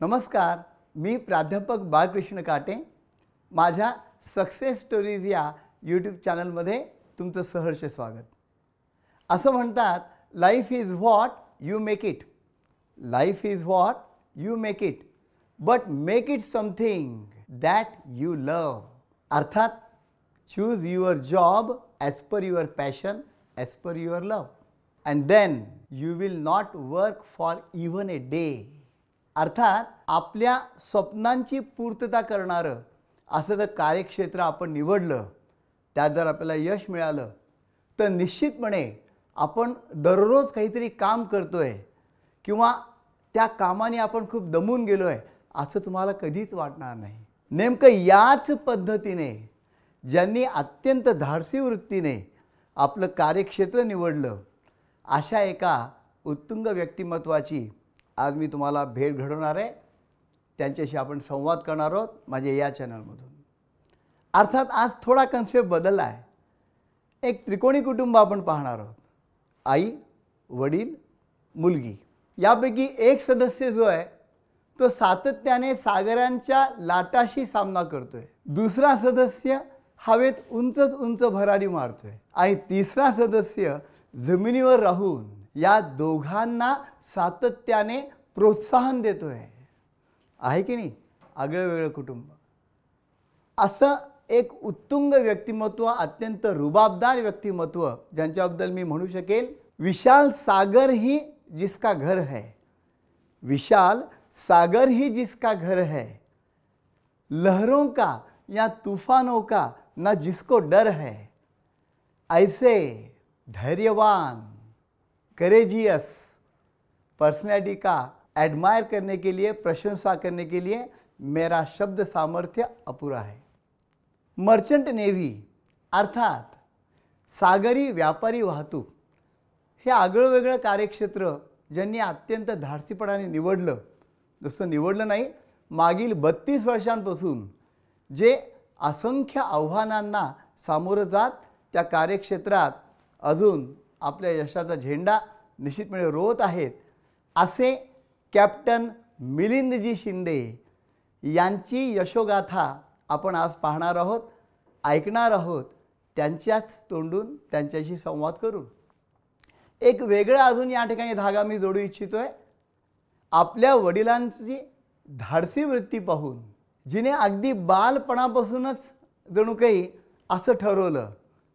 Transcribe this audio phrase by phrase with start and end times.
[0.00, 0.58] नमस्कार
[0.96, 2.74] मी प्राध्यापक बाळकृष्ण काटे.
[3.52, 3.90] माझ्या
[4.24, 5.50] सक्सेस स्टोरीज या
[5.82, 6.82] यूट्यूब चॅनलमध्ये
[7.18, 8.22] तुमचं सहर्ष स्वागत.
[9.30, 10.00] असं म्हणतात
[10.34, 12.22] life is what you make it
[12.98, 13.96] life is what
[14.36, 15.02] you make it
[15.60, 17.24] but make it something
[17.60, 18.80] that you love
[19.30, 19.82] अर्थात
[20.50, 23.20] choose your job as per your passion
[23.56, 24.44] as per your love
[25.06, 28.77] and then you will not work for even a day
[29.40, 30.58] अर्थात आपल्या
[30.92, 32.80] स्वप्नांची पूर्तता करणारं
[33.30, 35.26] असं जर कार्यक्षेत्र आपण निवडलं
[35.94, 37.30] त्यात जर आपल्याला यश मिळालं
[37.98, 39.04] तर निश्चितपणे
[39.36, 41.84] आपण दररोज काहीतरी काम करतो आहे
[42.44, 42.72] किंवा
[43.34, 45.20] त्या कामाने आपण खूप दमून गेलो आहे
[45.54, 47.24] असं तुम्हाला कधीच वाटणार नाही.
[47.50, 49.50] नेमकं याच पद्धतीने
[50.04, 52.34] ज्यांनी अत्यंत धाडसी वृत्तीने
[52.76, 54.36] आपलं कार्यक्षेत्र निवडलं
[55.04, 55.88] अशा एका
[56.24, 57.68] उत्तुंग व्यक्तिमत्वाची
[58.18, 59.72] आज मी तुम्हाला भेट घडवणार आहे.
[60.58, 63.28] त्यांच्याशी आपण संवाद करणार आहोत माझ्या या चॅनलमधून.
[64.34, 67.28] अर्थात आज थोडा कन्सेप्ट बदलला आहे.
[67.28, 68.94] एक त्रिकोणी कुटुंब आपण पाहणार आहोत.
[69.66, 69.92] आई
[70.50, 70.94] वडील
[71.54, 71.96] मुलगी.
[72.38, 74.04] यापैकी एक सदस्य जो आहे
[74.80, 78.24] तो सातत्याने सागरांच्या लाटाशी सामना करतोय.
[78.46, 79.58] दुसरा सदस्य
[80.06, 82.12] हवेत उंचच उंच भरारी मारतोय.
[82.34, 83.78] आणि तिसरा सदस्य
[84.16, 86.74] जमिनीवर राहून या दोघांना
[87.14, 88.00] सातत्याने
[88.34, 89.28] प्रोत्साहन देतो
[90.40, 90.92] आहे की नाही?
[91.36, 92.24] आगळं वेगळं कुटुंब.
[93.58, 93.94] असं
[94.30, 101.18] एक उत्तुंग व्यक्तिमत्व अत्यंत रुबाबदार व्यक्तिमत्व ज्यांच्याबद्दल मी म्हणू शकेल विशाल सागर ही
[101.58, 102.42] जिसका घर है.
[103.42, 104.00] विशाल
[104.48, 106.06] सागर ही जिसका घर है.
[107.30, 111.14] लहरों का या तूफानों का ना जिसको डर है.
[112.30, 112.76] ऐसे
[113.48, 114.57] धैर्यवान
[115.38, 116.06] करेजियस
[117.20, 117.96] पर्सनैलिटी का
[118.38, 120.84] एडमायर करने के लिए प्रशंसा करने के लिए
[121.36, 123.42] मेरा शब्द सामर्थ्य अपुरा है।
[124.38, 125.30] मर्चंट नेव्ही
[125.92, 126.56] अर्थात
[127.34, 128.88] सागरी व्यापारी वाहतूक
[129.86, 131.34] हे आगळं वेगळं कार्यक्षेत्र
[131.74, 133.78] ज्यांनी अत्यंत धाडसीपणाने निवडलं
[134.42, 135.30] जसं निवडलं नाही
[135.70, 137.46] मागील बत्तीस वर्षांपासून
[138.10, 138.36] जे
[138.80, 140.30] असंख्य आव्हानांना
[140.66, 141.30] सामोरं जात
[141.74, 142.72] त्या कार्यक्षेत्रात
[143.22, 143.66] अजून
[144.00, 145.18] आपल्या यशाचा झेंडा
[145.58, 146.70] निश्चितपणे रोवत आहेत.
[147.36, 147.74] असे
[148.34, 148.88] कॅप्टन
[149.20, 150.40] मिलिंदजी शिंदे
[151.22, 152.74] यांची यशोगाथा
[153.08, 154.20] आपण आज पाहणार आहोत
[154.84, 155.64] ऐकणार आहोत
[156.16, 158.64] त्यांच्याच तोंडून त्यांच्याशी संवाद करून.
[159.82, 162.30] एक वेगळा अजून या ठिकाणी धागा मी जोडू इच्छितो आहे
[163.32, 164.58] आपल्या वडिलांची
[165.08, 166.40] धाडसी वृत्ती पाहून
[166.86, 168.90] जिने अगदी बालपणापासूनच
[169.28, 169.86] जणू काही
[170.30, 171.10] असं ठरवलं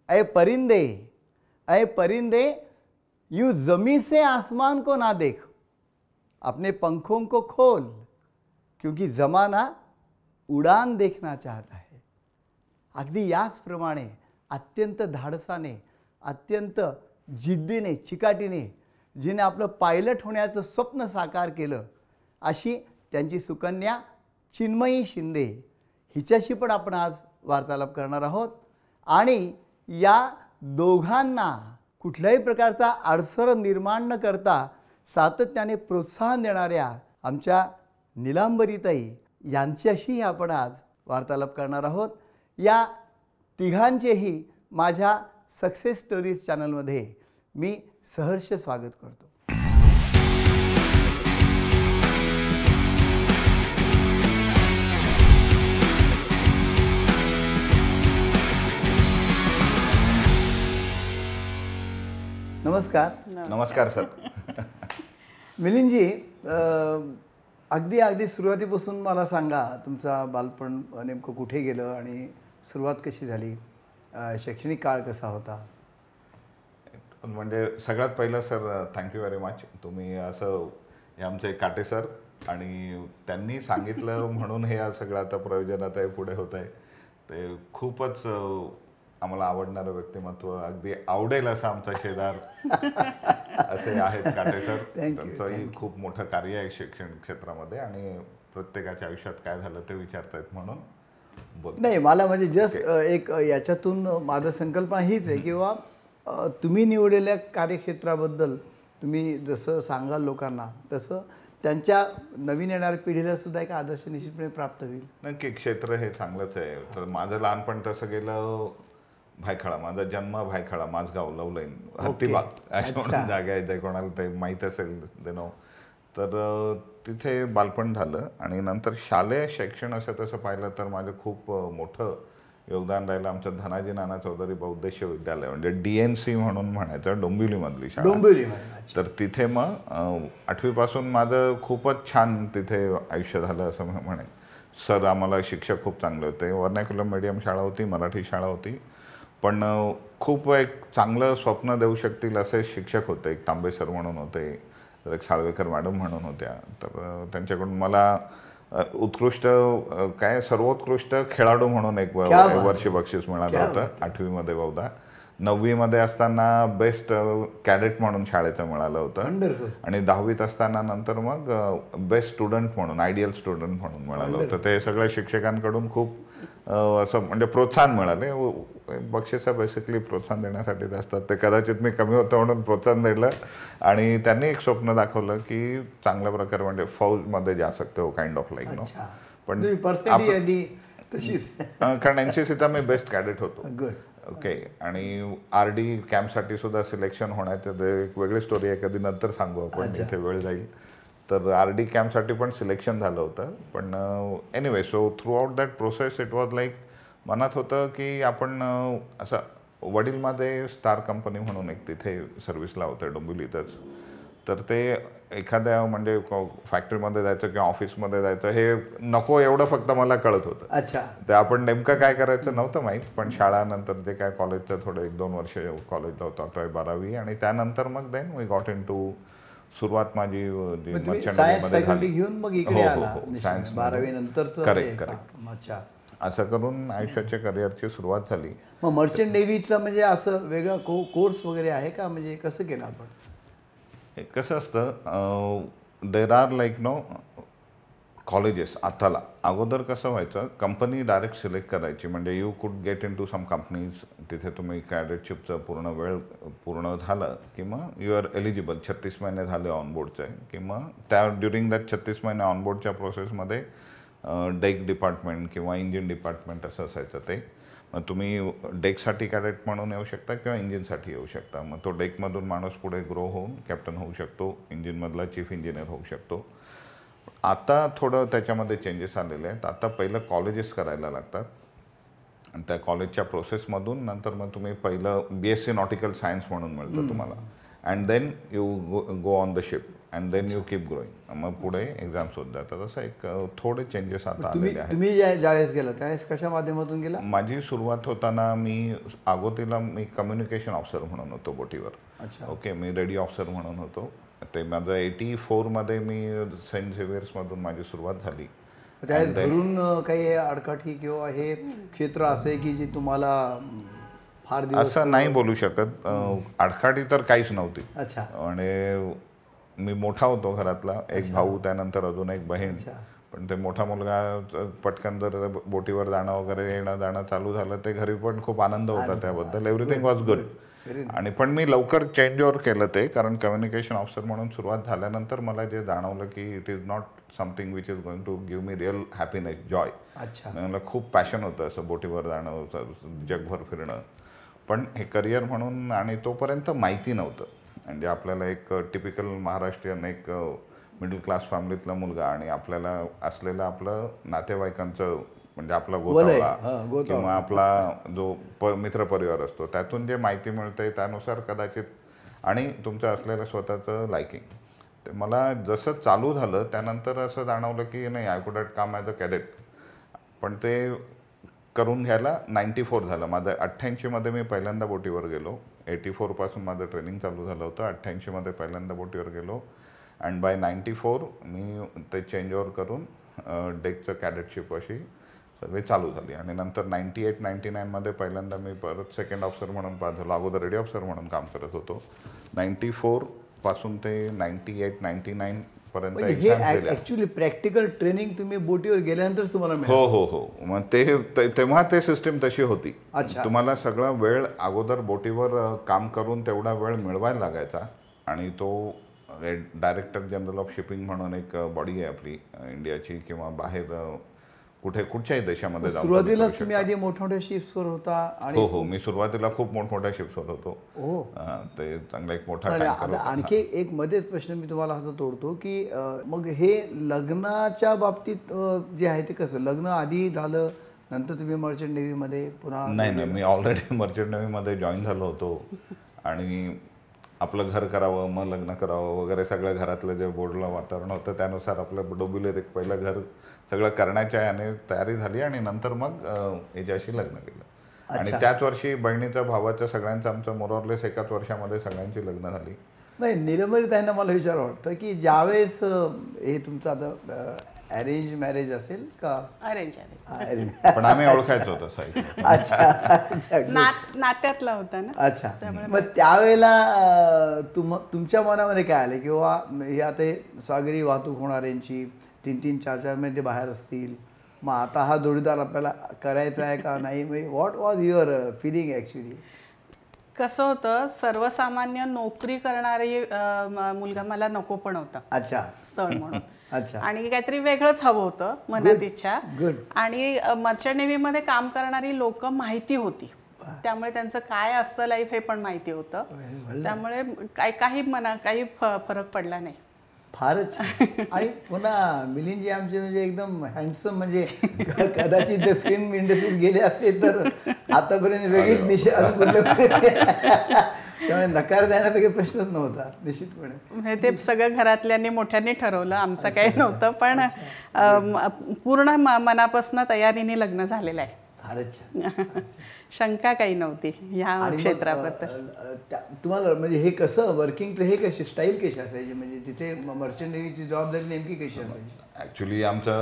[0.10, 0.84] अय परिंदे
[1.68, 2.44] अय परिंदे
[3.34, 5.42] यू जमी से आसमान को ना देख
[6.42, 7.82] अपने पंखों को खोल
[8.80, 9.76] क्योंकि जमाना
[10.50, 12.02] उडान देखना चाहता है।
[12.96, 14.08] अगदी याचप्रमाणे
[14.52, 15.76] अत्यंत धाडसाने
[16.22, 16.80] अत्यंत
[17.30, 18.62] जिद्दीने चिकाटीने
[19.16, 21.84] जिने आपलं पायलट होण्याचं स्वप्न साकार केलं
[22.42, 22.78] अशी
[23.12, 24.00] त्यांची सुकन्या
[24.54, 25.46] चिन्मयी शिंदे
[26.16, 28.50] हिच्याशी पण आपण आज वार्तालाप करणार आहोत.
[29.08, 29.54] आणि
[29.88, 31.73] या दोघांना
[32.04, 34.68] कुठल्याही प्रकारचा अडसर निर्माण न करता
[35.14, 36.92] सातत्याने प्रोत्साहन देणाऱ्या
[37.24, 37.66] आमच्या
[38.16, 39.10] निलांबरीताई
[39.52, 42.10] यांच्याशी आपण आज वार्तालाप करणार आहोत.
[42.58, 42.86] या
[43.60, 45.18] तिघांचेही माझ्या
[45.62, 47.14] सक्सेस स्टोरीज चॅनलमध्ये
[47.56, 47.80] मी
[48.16, 49.33] सहर्ष स्वागत करतो.
[62.96, 63.48] नमस्कार.
[63.50, 63.90] नमस्कार.
[63.90, 64.06] सर.
[65.60, 66.06] मिलिंदजी
[67.72, 72.28] अगदी अगदी सुरुवातीपासून मला सांगा तुमचा बालपण नेमकं कुठे गेलं आणि
[72.64, 73.56] सुरुवात कशी झाली?
[74.40, 75.66] शैक्षणिक काळ कसा होता?
[77.24, 80.70] म्हणजे सगळ्यात पहिलं सर थँक्यू व्हेरी मच तुम्ही असं
[81.18, 82.06] हे आमचे काटे सर
[82.48, 86.66] आणि त्यांनी सांगितलं म्हणून हे सगळं आता प्रयोजनात आहे पुढे होत आहे.
[87.30, 88.22] ते खूपच
[89.24, 92.36] आम्हाला आवडणारं व्यक्तिमत्व अगदी आवडेल असं आमचा शेजार.
[93.60, 94.78] असे आहेत काटे सर.
[94.96, 98.18] त्यांचंही खूप मोठं कार्य आहे शिक्षण क्षेत्रामध्ये आणि
[98.54, 100.78] प्रत्येकाच्या आयुष्यात काय झालं ते विचारतायत म्हणून
[101.62, 105.74] बोल नाही मला म्हणजे जस्ट एक याच्यातून माझं संकल्पना हीच आहे किंवा
[106.64, 108.56] तुम्ही निवडलेल्या कार्यक्षेत्राबद्दल
[109.02, 111.22] तुम्ही जसं सांगाल लोकांना तसं
[111.64, 112.06] त्यांच्या
[112.38, 115.02] नवीन येणाऱ्या पिढीला सुद्धा एक आदर्श निश्चितपणे प्राप्त होईल.
[115.24, 116.76] नक्की क्षेत्र हे चांगलंच आहे.
[116.96, 118.68] तर माझं लहानपण तसं गेलं
[119.38, 122.44] भायखळा माझा जन्म भायखळा माझगाव लवलाईन हत्तीबाग.
[122.72, 125.48] अशा म्हणून जागा आहे ते कोणाला ते माहीत असेल नो
[126.18, 126.74] तर अ,
[127.08, 132.14] तिथे बालपण झालं आणि नंतर शालेय शिक्षण असं तसं पाहिलं तर माझं खूप मोठं
[132.72, 133.28] योगदान राहिलं.
[133.30, 138.10] आमचं धनाजी नाना चौधरी बौद्धेश्वर विद्यालय म्हणजे डी एन सी म्हणून म्हणायचं डोंबिवलीमधली शाळा.
[138.78, 138.96] अच्छा.
[138.96, 139.74] तर तिथे मग
[140.48, 144.26] आठवीपासून माझं खूपच छान तिथे आयुष्य झालं असं म्हणेन.
[144.88, 146.52] सर आम्हाला शिक्षक खूप चांगले होते.
[146.52, 148.80] वर्नॅक्युलर मीडियम शाळा होती मराठी शाळा होती.
[149.44, 149.64] पण
[150.20, 153.32] खूप एक चांगलं स्वप्न देऊ शकतील असे शिक्षक होते.
[153.32, 154.52] एक तांबे सर म्हणून होते
[155.06, 156.54] तर एक साळवेकर मॅडम म्हणून होत्या.
[156.84, 158.18] तर त्यांच्याकडून मला
[158.96, 159.48] उत्कृष्ट
[160.20, 163.88] काय सर्वोत्कृष्ट खेळाडू म्हणून एक वर्षी बक्षीस मिळालं होतं.
[164.02, 164.88] आठवीमध्ये बहुधा.
[165.40, 167.14] नववीमध्ये असताना बेस्ट
[167.66, 169.22] कॅडेट म्हणून शाळेचं मिळालं होतं.
[169.84, 171.50] आणि दहावीत असताना नंतर मग
[172.00, 174.58] बेस्ट स्टुडंट म्हणून आयडियल स्टुडंट म्हणून मिळालं होतं.
[174.58, 176.16] ते सगळ्या शिक्षकांकडून खूप
[177.04, 178.32] असं म्हणजे प्रोत्साहन मिळाले.
[179.12, 181.22] बक्षिसं बेसिकली प्रोत्साहन देण्यासाठीच असतात.
[181.22, 183.30] ते कदाचित मी कमी होतं म्हणून प्रोत्साहन दिलं.
[183.82, 188.54] आणि त्यांनी एक स्वप्न दाखवलं की चांगल्या प्रकारे म्हणजे फौजमध्ये जा सकते हो काइंड ऑफ
[188.54, 188.84] लाईक नो
[189.48, 190.80] पण तुम्ही पर्सेंटेज आधी
[191.14, 191.48] तशीच.
[191.82, 193.68] अ, कारण एनसीसीचा मी बेस्ट कॅडेट होतो.
[193.80, 193.92] Good
[194.32, 194.54] okay.
[194.82, 199.96] आणि आर डी कॅम्पसाठी सुद्धा सिलेक्शन होण्याचं एक वेगळी स्टोरी आहे कधी नंतर सांगू आपण.
[199.96, 200.66] इथे वेळ जाईल.
[201.30, 203.52] तर आर डी कॅम्पसाठी पण सिलेक्शन झालं होतं.
[203.74, 203.94] पण
[204.56, 206.76] anyway so throughout that process it was like
[207.26, 208.62] मनात होतं की आपण
[209.20, 209.38] असं
[209.82, 213.72] वडीलमध्ये स्टार कंपनी म्हणून एक तिथे सर्व्हिसला होतं डोंबिवलीतच.
[214.48, 214.94] तर ते
[215.34, 216.20] एखाद्या म्हणजे
[216.66, 220.66] फॅक्टरीमध्ये जायचं किंवा ऑफिसमध्ये जायचं हे नको एवढं फक्त मला कळत होतं.
[220.70, 221.02] अच्छा.
[221.28, 225.18] ते आपण नेमकं काय करायचं नव्हतं माहीत पण शाळा नंतर जे काय कॉलेजचं थोडं एक
[225.18, 225.58] दोन वर्ष
[225.90, 229.12] कॉलेजला होतो अकरावी बारावी आणि त्यानंतर मग then we got into
[229.80, 230.44] सुरुवात माझी
[230.86, 232.00] जी मग सायन्स.
[232.02, 234.12] घेऊन हो, इकडे हो, आला हो, बारावी.
[234.12, 235.52] नंतरच Correct, correct.
[235.52, 235.80] अच्छा.
[236.22, 238.52] असं करून आयुष्याच्या करिअरची सुरुवात झाली.
[238.84, 240.78] मग मर्चंट नेव्हीचं म्हणजे असं वेगळं
[241.14, 242.08] कोर्स वगैरे आहे का?
[242.08, 243.06] म्हणजे कसं केलं आपण?
[244.36, 247.00] कसं असतं there are like no
[248.28, 249.20] colleges आताला.
[249.44, 252.08] अगोदर कसं व्हायचं कंपनी डायरेक्ट सिलेक्ट करायची.
[252.08, 254.02] म्हणजे you could get into some companies
[254.32, 256.18] तिथे तुम्ही कॅडेटशिपचं पूर्ण वेळ
[256.66, 261.70] पूर्ण झालं की मग यू आर एलिजिबल छत्तीस महिने झाले ऑनबोर्डचे की मग त्या ड्युरिंग
[261.72, 263.64] दॅट छत्तीस महिने ऑनबोर्डच्या प्रोसेसमध्ये
[264.60, 267.38] डेक डिपार्टमेंट किंवा इंजिन डिपार्टमेंट असं असायचं ते.
[267.94, 271.62] मग तुम्ही डेकसाठी कॅडेट म्हणून येऊ शकता किंवा इंजिनसाठी येऊ शकता.
[271.62, 276.46] मग तो डेकमधून माणूस पुढे ग्रो होऊन कॅप्टन होऊ शकतो इंजिनमधला चीफ इंजिनियर होऊ शकतो.
[277.44, 279.66] आता थोडं त्याच्यामध्ये चेंजेस आलेले आहेत.
[279.66, 281.46] आता पहिलं कॉलेजेस करायला लागतात.
[282.54, 287.10] आणि त्या कॉलेजच्या प्रोसेसमधून नंतर मग तुम्ही पहिलं B S C nautical science म्हणून मिळतं
[287.10, 287.36] तुम्हाला.
[287.84, 288.66] And then you
[289.24, 293.02] go on the ship and then you keep growing मग पुढे एक्झाम्स होत जातात असं
[293.02, 293.28] एक
[293.58, 294.92] थोडे चेंजेस आता आलेले आहेत.
[294.92, 297.20] तुम्ही ज्या ज्यावेळेस गेला त्यावेळेस कशा माध्यमातून गेला?
[297.20, 298.94] माझी सुरुवात होताना मी
[299.26, 301.90] अगोदरला मी कम्युनिकेशन ऑफिसर म्हणून होतो बोटीवर.
[302.50, 304.12] ओके मी रेडिओ ऑफिसर म्हणून होतो.
[304.56, 308.48] ते माझं एटी फोरमध्ये मी सेंट झेवियर्समधून माझी सुरुवात झाली.
[309.08, 311.56] त्यावेळेस घरून काही अडकाठी किंवा हे
[311.94, 313.60] क्षेत्र असे की जे तुम्हाला
[314.50, 315.80] फार असं नाही बोलू शकत.
[315.80, 317.82] अं, आडकाठी तर काहीच नव्हती.
[317.96, 318.22] अच्छा.
[318.22, 319.12] आणि
[319.78, 321.00] मी मोठा होतो घरातला.
[321.10, 322.76] एक भाऊ त्यानंतर अजून एक बहीण.
[323.34, 324.18] पण ते मोठा मुलगा
[324.84, 329.16] पटकन जर बोटीवर जाणं वगैरे येणं जाणं चालू झालं ते घरी पण खूप आनंद होता
[329.22, 329.68] त्याबद्दल.
[329.68, 330.40] एव्हरीथिंग वॉज गुड
[331.10, 335.66] आणि पण मी लवकर चेंज ओव्हर केलं ते कारण कम्युनिकेशन ऑफिसर म्हणून सुरुवात झाल्यानंतर मला
[335.66, 337.04] जे जाणवलं की it is not
[337.38, 340.50] something which is going to give me real happiness joy अच्छा.
[340.56, 342.66] मला खूप पॅशन होतं असं बोटीवर जाणं
[343.30, 344.00] जगभर फिरणं.
[344.68, 347.46] पण हे करिअर म्हणून आणि तोपर्यंत माहिती नव्हतं.
[347.86, 350.30] म्हणजे आपल्याला एक टिपिकल महाराष्ट्रीयन एक
[351.02, 352.90] मिडल क्लास फॅमिलीतला मुलगा आणि आपल्याला
[353.22, 355.16] असलेलं आपलं नातेवाईकांचं
[355.58, 356.52] म्हणजे आपला गोतावळा.
[357.04, 361.84] किंवा आपला जो प मित्र परिवार असतो त्यातून जे माहिती मिळते त्यानुसार कदाचित
[362.44, 364.56] आणि तुमचं असलेलं स्वतःचं लायकिंग
[365.06, 369.12] ते मला जसं चालू झालं त्यानंतर असं जाणवलं की नाही आय कुड काम ॲज अ
[369.12, 369.50] कॅडेट
[370.42, 370.74] पण ते
[371.76, 373.26] करून घ्यायला नाईन्टी फोर झालं.
[373.26, 375.56] माझं अठ्ठ्याऐंशीमध्ये मी पहिल्यांदा बोटीवर गेलो.
[375.88, 377.84] एटी फोरपासून माझं ट्रेनिंग चालू झालं होतं.
[377.84, 379.60] अठ्ठ्याऐंशीमध्ये पहिल्यांदा बोटीवर गेलो.
[380.20, 383.06] अँड बाय नाईन्टी फोर मी ते चेंज ओव्हर करून
[383.84, 384.98] डेकचं कॅडेटशिप अशी
[385.62, 386.34] सगळी चालू झाली.
[386.34, 390.62] आणि नंतर नाईन्टी एट नाईन्टी नाईनमध्ये पहिल्यांदा मी परत सेकंड ऑफिसर म्हणून पास झालो अगोदर
[390.62, 392.02] रेडिओ ऑफिसर म्हणून काम करत होतो.
[392.54, 395.62] नाईन्टी फोरपासून ते नाईन्टी एट नाईन्टी नाईन
[395.94, 400.42] पर्यंत एक्झाम ऍक्च्युली प्रॅक्टिकल ट्रेनिंग तुम्ही बोटीवर गेल्यानंतर तुम्हाला हो हो हो.
[400.62, 401.06] मग ते
[401.58, 402.92] तेव्हा ते सिस्टीम तशी होती.
[403.36, 407.86] तुम्हाला सगळा वेळ अगोदर बोटीवर काम करून तेवढा वेळ मिळवायला लागायचा
[408.28, 408.70] आणि तो
[409.42, 412.38] डायरेक्टर जनरल ऑफ शिपिंग म्हणून एक बॉडी आहे आपली
[412.72, 413.94] इंडियाची किंवा बाहेर
[414.84, 418.16] कुठे कुठच्याही देशामध्ये जाऊन तुम्ही आधी मोठमोठ्या शिप्सवर होता.
[418.42, 420.78] आणि हो हो मी सुरुवातीला खूप मोठमोठ्या शिप्सवर होतो.
[420.96, 421.22] हो.
[421.78, 425.90] ते चांगला एक मोठा टँकर आणखी एक मध्येच प्रश्न मी तुम्हाला असं तोडतो की
[426.26, 426.74] मग हे
[427.10, 428.54] लग्नाच्या बाबतीत
[428.98, 429.60] जे आहे ते कसं?
[429.60, 430.70] लग्न आधी झालं
[431.12, 435.66] नंतर तुम्ही मर्चंट नेव्हीमध्ये पुन्हा नाही नाही मी ऑलरेडी मर्चंट नेव्हीमध्ये जॉईन झालो होतो.
[436.26, 436.76] आणि
[437.42, 442.18] आपलं घर करावं मग लग्न करावं वगैरे सगळं घरातलं जे बोललं वातावरण होतं त्यानुसार आपलं
[442.20, 443.20] डोंबिवलीत एक पहिलं घर
[443.72, 447.62] सगळं करण्याच्या याने तयारी झाली आणि नंतर मग अं, हिच्याशी लग्न केलं.
[448.10, 452.76] आणि त्याच वर्षी बहिणीच्या भावाच्या सगळ्यांचं आमचं मोरॉरलेस एकाच वर्षामध्ये सगळ्यांची लग्न झाली.
[453.20, 457.56] नाही निरमरी ताईंना मला विचार वाटतं की ज्यावेळेस हे तुमचं आता
[457.92, 459.36] अरेंज मॅरेज असेल का?
[459.62, 459.98] अरेंज
[460.40, 462.20] अरेंज पण आम्ही ओळखायचो तसं.
[462.46, 463.60] अच्छा
[464.16, 465.12] नात्यातला होता ना?
[465.18, 465.50] अच्छा.
[465.88, 466.72] मग त्यावेळेला
[467.76, 469.20] तुम तुमच्या मनामध्ये काय आलं?
[469.20, 470.34] किंवा हे आता
[470.68, 472.04] सागरी वाहतूक होणाऱ्यांची
[472.46, 474.14] तीन तीन चार चार महिने ते बाहेर असतील.
[474.62, 475.92] मग आता हा जोडीदार आपल्याला
[476.24, 477.24] करायचा आहे का नाही?
[477.24, 478.30] What was your
[478.62, 479.36] feeling actually
[480.38, 483.20] कसं होतं सर्वसामान्य नोकरी करणारी
[484.00, 485.20] मुलगा मला नको पण होता.
[485.32, 485.62] अच्छा.
[485.86, 486.40] स्थळ म्हणून.
[486.72, 487.00] अच्छा.
[487.00, 489.40] आणि काहीतरी वेगळंच हवं होतं मनात इच्छा.
[489.96, 493.32] आणि मर्चंट नेव्हीमध्ये काम करणारी लोक माहिती होती.
[493.84, 496.24] त्यामुळे त्यांचं काय असतं लाईफ हे पण माहिती होतं.
[496.84, 497.22] त्यामुळे
[497.56, 499.76] काही काही मना काही फरक पडला नाही.
[500.34, 500.78] फारच.
[500.78, 501.24] छान.
[501.32, 504.46] आणि पुन्हा मिलिंदजी आमचे म्हणजे एकदम हँडसम म्हणजे
[505.18, 507.42] कदाचित ते फिल्म इंडस्ट्रीत गेले असते तर
[507.94, 509.62] आतापर्यंत वेगळीच निशे अजून कुठले
[511.28, 513.74] त्यामुळे नकार देण्याचा काही प्रश्नच नव्हता निश्चितपणे.
[513.92, 517.40] म्हणजे ते सगळं घरातल्यांनी मोठ्यांनी ठरवलं आमचं काही नव्हतं पण
[518.84, 521.42] पूर्ण मनापासून तयारीने लग्न झालेलं आहे.
[523.12, 525.66] शंका काही नव्हती ह्या क्षेत्राबद्दल.
[526.44, 529.34] तुम्हाला म्हणजे हे कसं वर्किंगचं हे कशी स्टाईल कशी असायची?
[529.34, 532.10] म्हणजे तिथे मर्चंट नेव्हीची जबाबदारी नेमकी कशी असायची?
[532.36, 533.16] ॲक्च्युली आमचा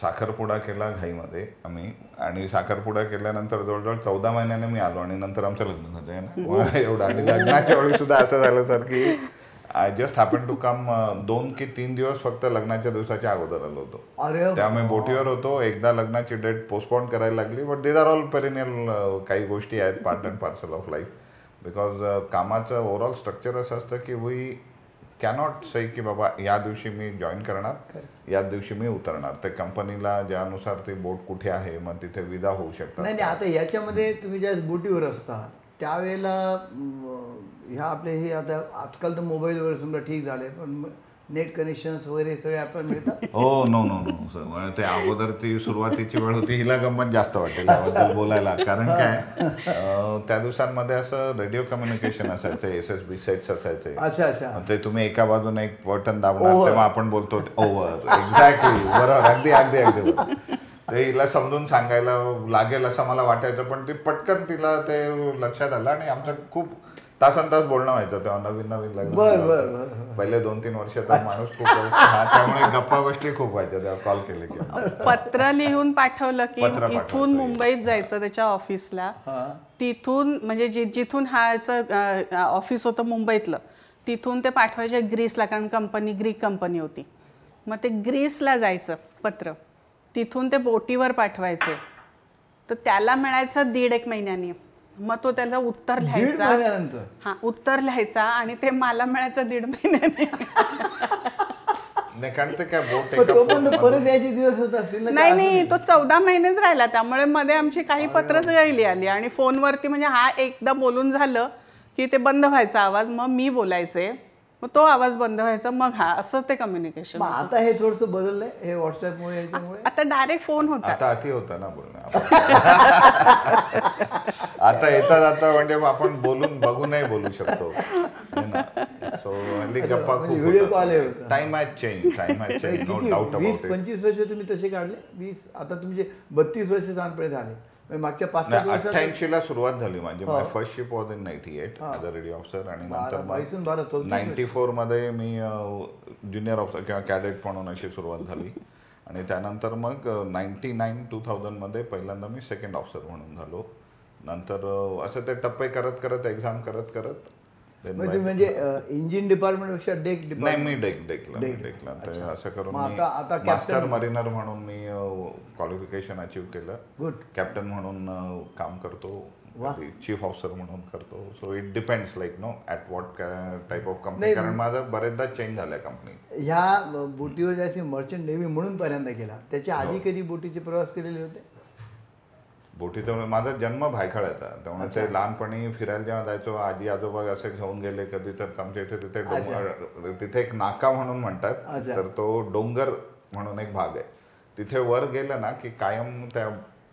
[0.00, 1.90] साखरपुडा केला घाईमध्ये आम्ही.
[2.18, 6.78] आणि साखरपुडा केल्यानंतर जवळजवळ चौदा महिन्याने मी आलो आणि नंतर आमचं लग्न झालं आहे ना.
[6.78, 9.04] एवढं आणि लग्नाच्या वेळी सुद्धा असं झालं सर की
[9.76, 10.86] I just happen to come
[11.26, 14.02] दोन की तीन दिवस फक्त लग्नाच्या दिवसाच्या अगोदर आलो होतो.
[14.18, 15.60] अरे त्यामुळे बोटीवर होतो.
[15.62, 18.88] एकदा लग्नाची डेट पोस्टपोन करायला लागली but these are all perennial
[19.28, 21.06] काही गोष्टी आहेत part and parcel of life
[21.64, 22.00] because
[22.32, 24.48] कामाचं ओव्हरऑल स्ट्रक्चर असं असतं की वी
[25.22, 27.98] कॅनॉट से की बाबा या दिवशी मी जॉईन करणार
[28.30, 29.34] या दिवशी मी उतरणार.
[29.44, 33.04] ते कंपनीला ज्यानुसार ते बोट कुठे आहे मग तिथे विदा होऊ शकतात.
[33.04, 35.46] नाही आता याच्यामध्ये तुम्ही ज्या बोटीवर असता
[35.80, 36.36] त्यावेळेला
[37.68, 40.82] ह्या आपले हे आता आजकाल तर मोबाईलवर समजा ठीक झाले पण
[41.34, 43.24] नेट कनेक्शन्स वगैरे सगळे आपल्याला मिळतात?
[43.32, 44.68] हो नो नो नो सर.
[44.76, 48.54] ते अगोदरची सुरुवातीची वेळ होती हिला गंमत जास्त वाटेल याबद्दल बोलायला.
[48.56, 49.22] कारण काय
[50.28, 53.94] त्या दिवसांमध्ये असं रेडिओ कम्युनिकेशन असायचं एस एस बी सेट्स असायचे.
[53.96, 54.52] अच्छा अच्छा.
[54.68, 57.92] ते तुम्ही एका बाजूने एक बटन दाबणार तेव्हा आपण बोलतो ओव्हर.
[58.18, 59.20] एक्झॅक्टली बरोबर.
[59.30, 60.34] अगदी अगदी अगदी.
[60.90, 62.12] ते हिला समजून सांगायला
[62.50, 65.06] लागेल असं मला वाटायचं पण ती पटकन तिला ते
[65.40, 66.68] लक्षात आलं आणि आमचं खूप
[67.20, 71.66] तासन तास बोलणं व्हायचं तेव्हा नवीन नवीन लग्न पहिले दोन तीन वर्ष तर माणूस खूप
[71.66, 74.58] हा, त्यामुळे गप्पा गोष्टी खूप व्हायच्या तेव्हा कॉल केले की
[75.04, 76.60] पत्र लिहून पाठवलं की.
[76.96, 79.10] इथून मुंबईत जायचं त्याच्या ऑफिसला
[79.80, 83.58] तिथून म्हणजे जिथून हाचं ऑफिस होतं मुंबईतलं
[84.06, 87.04] तिथून ते पाठवायचे ग्रीसला कारण कंपनी ग्रीक कंपनी होती.
[87.66, 88.94] मग ते ग्रीसला जायचं
[89.24, 89.52] पत्र.
[90.14, 91.74] तिथून ते बोटीवर पाठवायचे.
[92.68, 94.52] तर त्याला मिळायचं दीड एक महिन्यानी.
[94.98, 96.44] मग तो त्याला उत्तर लिहायचा.
[97.24, 100.24] हा उत्तर लिहायचा आणि ते मला मिळायचं दीड महिन्याने.
[102.20, 105.02] नाही कारण ते काय बोट पण एका तो पण पोटमध्ये- परत यायचे दिवस होत असतील
[105.04, 106.86] ना नाही नाही तो चौदा महिनेच राहिला.
[106.86, 111.48] त्यामुळे मध्ये आमची काही पत्रच राहिली आली आणि फोनवरती म्हणजे हा एकदा बोलून झालं
[111.98, 114.10] की ते बंद व्हायचा आवाज मग मी बोलायचे.
[114.66, 118.74] मग तो आवाज बंद व्हायचा मग हा असं ते कम्युनिकेशन आता हे थोडस बदललंय हे
[118.74, 120.88] व्हॉट्सअपमुळे याच्यामुळे आता डायरेक्ट फोन होता.
[120.88, 121.98] आता अति होतं ना बोलणं.
[124.66, 127.70] आता येता जाता म्हणजे आपण बोलून बघूनही बोलू शकतो.
[129.22, 131.28] सो हल्ली गप्पा म्हणजे हे होतं.
[131.30, 134.96] Time has change time has change no doubt वीस पंचवीस वर्ष तुम्ही तसे काढले?
[135.18, 137.54] वीस आता तुमचे बत्तीस वर्ष लहानपणे झाले.
[137.90, 140.24] मागच्या पाच अठ्ठ्याऐंशी ला सुरुवात झाली माझी.
[140.24, 145.10] My first ship was in ninety eight as a radio officer आणि नंतर नाईन्टी फोरमध्ये
[145.10, 145.30] मी
[146.30, 148.50] ज्युनियर ऑफिसर किंवा कॅडेट म्हणून अशी सुरुवात झाली.
[149.06, 153.62] आणि त्यानंतर मग नाईन्टी नाईन टू थाउजंडमध्ये पहिल्यांदा मी सेकंड ऑफिसर म्हणून झालो.
[154.24, 154.64] नंतर
[155.04, 157.28] असं ते टप्पे करत करत एक्झाम करत करत
[157.92, 161.38] म्हणजे म्हणजे इंजिन डिपार्टमेंटपेक्षा डेक नाही मी डेक डेकला.
[161.38, 162.26] डेकला.
[162.26, 164.86] असं करून आता- आता मास्टर मरीनर म्हणून मी
[165.56, 166.76] क्वालिफिकेशन अचीव केलं.
[167.00, 168.06] गुड कॅप्टन म्हणून
[168.42, 169.30] काम करतो.
[170.06, 171.32] चीफ ऑफिसर म्हणून करतो.
[171.32, 173.22] So it depends like know at what
[173.70, 174.34] type of company.
[174.34, 179.38] कारण माझं बरेचदा चेंज झालंय कंपनी ह्या बोटीवर जायचे मर्चंट नेव्ही म्हणून पहिल्यांदा केला.
[179.50, 179.98] त्याच्या आधी हो.
[179.98, 181.55] कधी बोटीचे प्रवास केलेले होते?
[182.78, 184.46] बोटी त्यामुळे माझा जन्म भायखळ्याचा.
[184.64, 188.96] त्यामुळे ते लहानपणी फिरायला जेव्हा जायचो आजी आजोबा असे घेऊन गेले कधी तर आमच्या इथे
[188.96, 191.54] तिथे डोंगर तिथे एक नाका म्हणून म्हणतात.
[191.96, 192.90] तर तो डोंगर
[193.32, 194.02] म्हणून एक भाग आहे.
[194.58, 196.48] तिथे वर गेलं ना की कायम त्या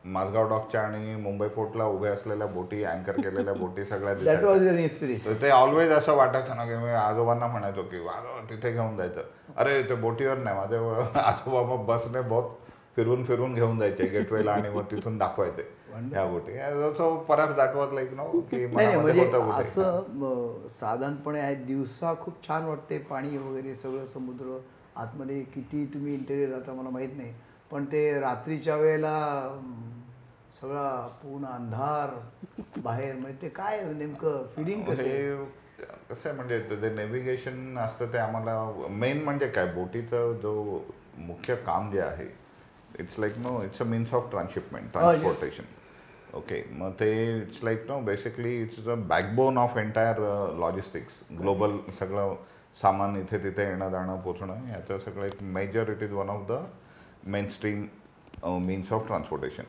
[0.06, 4.14] माझगाव डॉकच्या आणि मुंबई पोर्टला उभ्या असलेल्या बोटी अँकर केलेल्या बोटी सगळ्या
[5.26, 9.22] तर ते ऑलवेज असं वाटायचं ना की मी आजोबांना म्हणायचो की आजोबा तिथे घेऊन जायचं.
[9.58, 10.78] अरे ते बोटीवर नाही माझे
[11.20, 12.58] आजोबा बसने बहुत
[12.96, 14.08] फिरून फिरून घेऊन जायचे.
[14.08, 15.70] गेटवेला आणि मग तिथून दाखवायचे.
[15.94, 16.54] ह्या बोटी
[16.98, 19.30] सो परत दॅट वॉज लाईक नो की म्हणजे.
[19.54, 24.58] असं साधारणपणे आहे दिवसा खूप छान वाटते पाणी वगैरे सगळं समुद्र
[24.96, 27.34] आतमध्ये किती तुम्ही इंटेरियर राहता मला माहीत नाही.
[27.72, 29.18] पण ते रात्रीच्या वेळेला
[30.62, 30.90] सगळा
[31.24, 32.10] पूर्ण अंधार
[32.78, 35.02] बाहेर म्हणजे ते काय नेमकं फिलिंग कसं?
[35.04, 35.36] हे
[36.10, 40.54] कसं आहे म्हणजे ते नेव्हिगेशन असतं ते आम्हाला मेन म्हणजे काय बोटीचं जो
[41.18, 42.26] मुख्य काम जे आहे
[43.00, 44.92] it's like know it's a means of transshipment.
[44.92, 45.64] Transportation
[46.38, 50.20] okay मग ते it's like know basically it's a backbone of entire
[50.60, 52.36] logistics global सगळं
[52.78, 56.58] सामान इथे तिथे येणं जाणं पोचणं याचं सगळं एक major it is one of the
[57.28, 57.86] main stream
[58.62, 59.64] means of transportation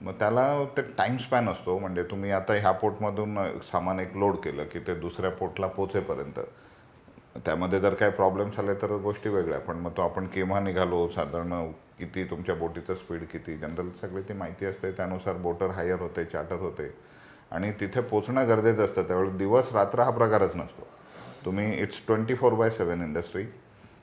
[0.00, 3.38] मग त्याला ते टाईम स्पॅन असतो म्हणजे तुम्ही आता ह्या पोर्टमधून
[3.72, 6.38] सामान एक लोड केलं की ते दुसऱ्या पोर्टला पोचेपर्यंत
[7.44, 9.58] त्यामध्ये जर काही प्रॉब्लेम्स आले तर गोष्टी वेगळ्या.
[9.58, 11.08] पण मग तो आपण केव्हा निघालो?
[11.08, 13.54] साधारण किती तुमच्या बोटीचं स्पीड किती?
[13.54, 14.92] जनरल सगळी ती माहिती असते.
[14.92, 16.94] त्यानुसार बोटर हायर होते चार्टर होते.
[17.50, 19.02] आणि तिथे पोचणं गरजेचं असतं.
[19.02, 20.86] त्यावेळी दिवस रात्र हा प्रकारच नसतो.
[21.44, 23.44] तुम्ही it's twenty four by seven industry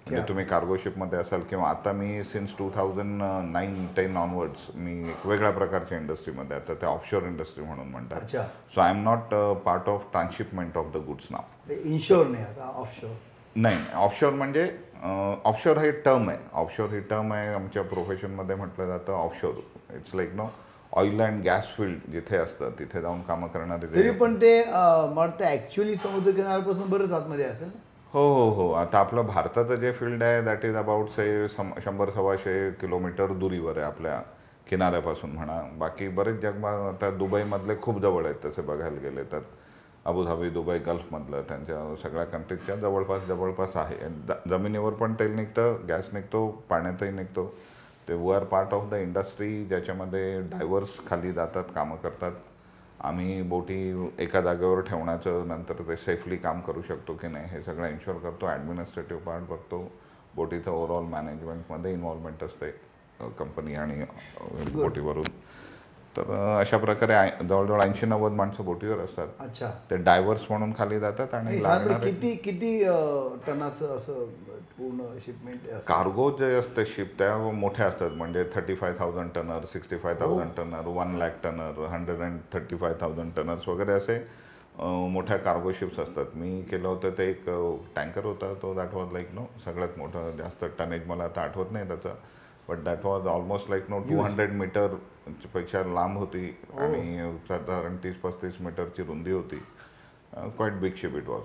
[0.07, 3.21] म्हणजे तुम्ही कार्गो शिपमध्ये असाल किंवा आता मी since two thousand
[3.51, 8.35] nine ten onwards मी एक वेगळ्या प्रकारच्या इंडस्ट्रीमध्ये आता ते ऑफशोर इंडस्ट्री म्हणून म्हणतात.
[8.73, 9.33] So I am not
[9.65, 13.09] part of transshipment of the goods नाव ते इन्शोर नाही आता ऑफशोर
[13.55, 14.69] नाही ऑफशोर म्हणजे
[15.45, 16.37] ऑफशोर हे टर्म आहे.
[16.53, 19.53] ऑफशोर ही टर्म आहे आमच्या प्रोफेशनमध्ये म्हटलं जातं offshore
[19.95, 20.47] it's like know
[20.93, 25.45] oil and gas field जिथे असतं तिथे जाऊन कामं करणारे तरी पण ते अं, मला
[25.45, 27.69] ॲक्च्युली समुद्र किनाऱ्यापासून बरंच आतमध्ये असेल?
[28.15, 28.73] हो हो हो.
[28.73, 33.85] आता आपलं भारताचं जे फील्ड आहे दॅट इज अबाउट से शंभर सव्वाशे किलोमीटर दुरीवर आहे
[33.85, 34.21] आपल्या
[34.69, 35.61] किनाऱ्यापासून म्हणा.
[35.77, 39.39] बाकी बरेच जगभर आता दुबईमधले खूप जवळ आहेत तसे बघायला गेले तर.
[40.05, 44.09] अबुधाबी दुबई गल्फमधलं त्यांच्या सगळ्या कंट्रीजच्या जवळपास जवळपास आहे.
[44.09, 47.53] ज- जमिनीवर पण तेल निघतं गॅस निघतो पाण्यातही निघतो.
[48.09, 52.31] ते वर पार्ट ऑफ द इंडस्ट्री ज्याच्यामध्ये डायव्हर्स खाली जातात कामं करतात.
[53.05, 53.75] आम्ही बोटी
[54.19, 58.45] एका जागेवर ठेवण्याचं नंतर ते सेफली काम करू शकतो की नाही हे सगळं इन्शुअर करतो.
[58.47, 59.79] ॲडमिनिस्ट्रेटिव्ह पार्ट बघतो.
[60.35, 62.69] बोटीचं ओव्हरऑल मॅनेजमेंटमध्ये इन्व्हॉल्वमेंट असते
[63.39, 64.03] कंपनी आणि
[64.73, 65.25] बोटीवरून.
[66.17, 67.13] तर अशा प्रकारे
[67.47, 69.27] जवळजवळ ऐंशी नव्वद माणसं बोटीवर असतात.
[69.39, 69.69] अच्छा.
[69.89, 71.57] ते डायव्हर्स म्हणून खाली जातात आणि
[72.03, 72.77] किती किती
[73.47, 74.25] टनाचं असं
[74.77, 78.11] पूर्ण शिपमेंट कार्गो जे असते शिप त्या मोठ्या असतात.
[78.11, 82.75] म्हणजे thirty five thousand tonner sixty five thousand tonner one lakh tonner hundred and thirty
[82.77, 84.17] five thousand tonners वगैरे असे
[84.79, 86.25] मोठ्या कार्गो शिप्स असतात.
[86.35, 87.45] मी केलं होतं ते एक
[87.95, 88.53] टँकर होता.
[88.61, 92.15] तो दॅट वॉज लाईक नो सगळ्यात मोठं जास्त टनेज मला आता आठवत नाही त्याचं.
[92.69, 94.95] But that was almost like know two hundred metre
[95.53, 96.47] पेक्षा लांब होती
[96.79, 99.57] आणि साधारण तीस पस्तीस मीटरची रुंदी होती.
[100.33, 101.43] Quite big ship it was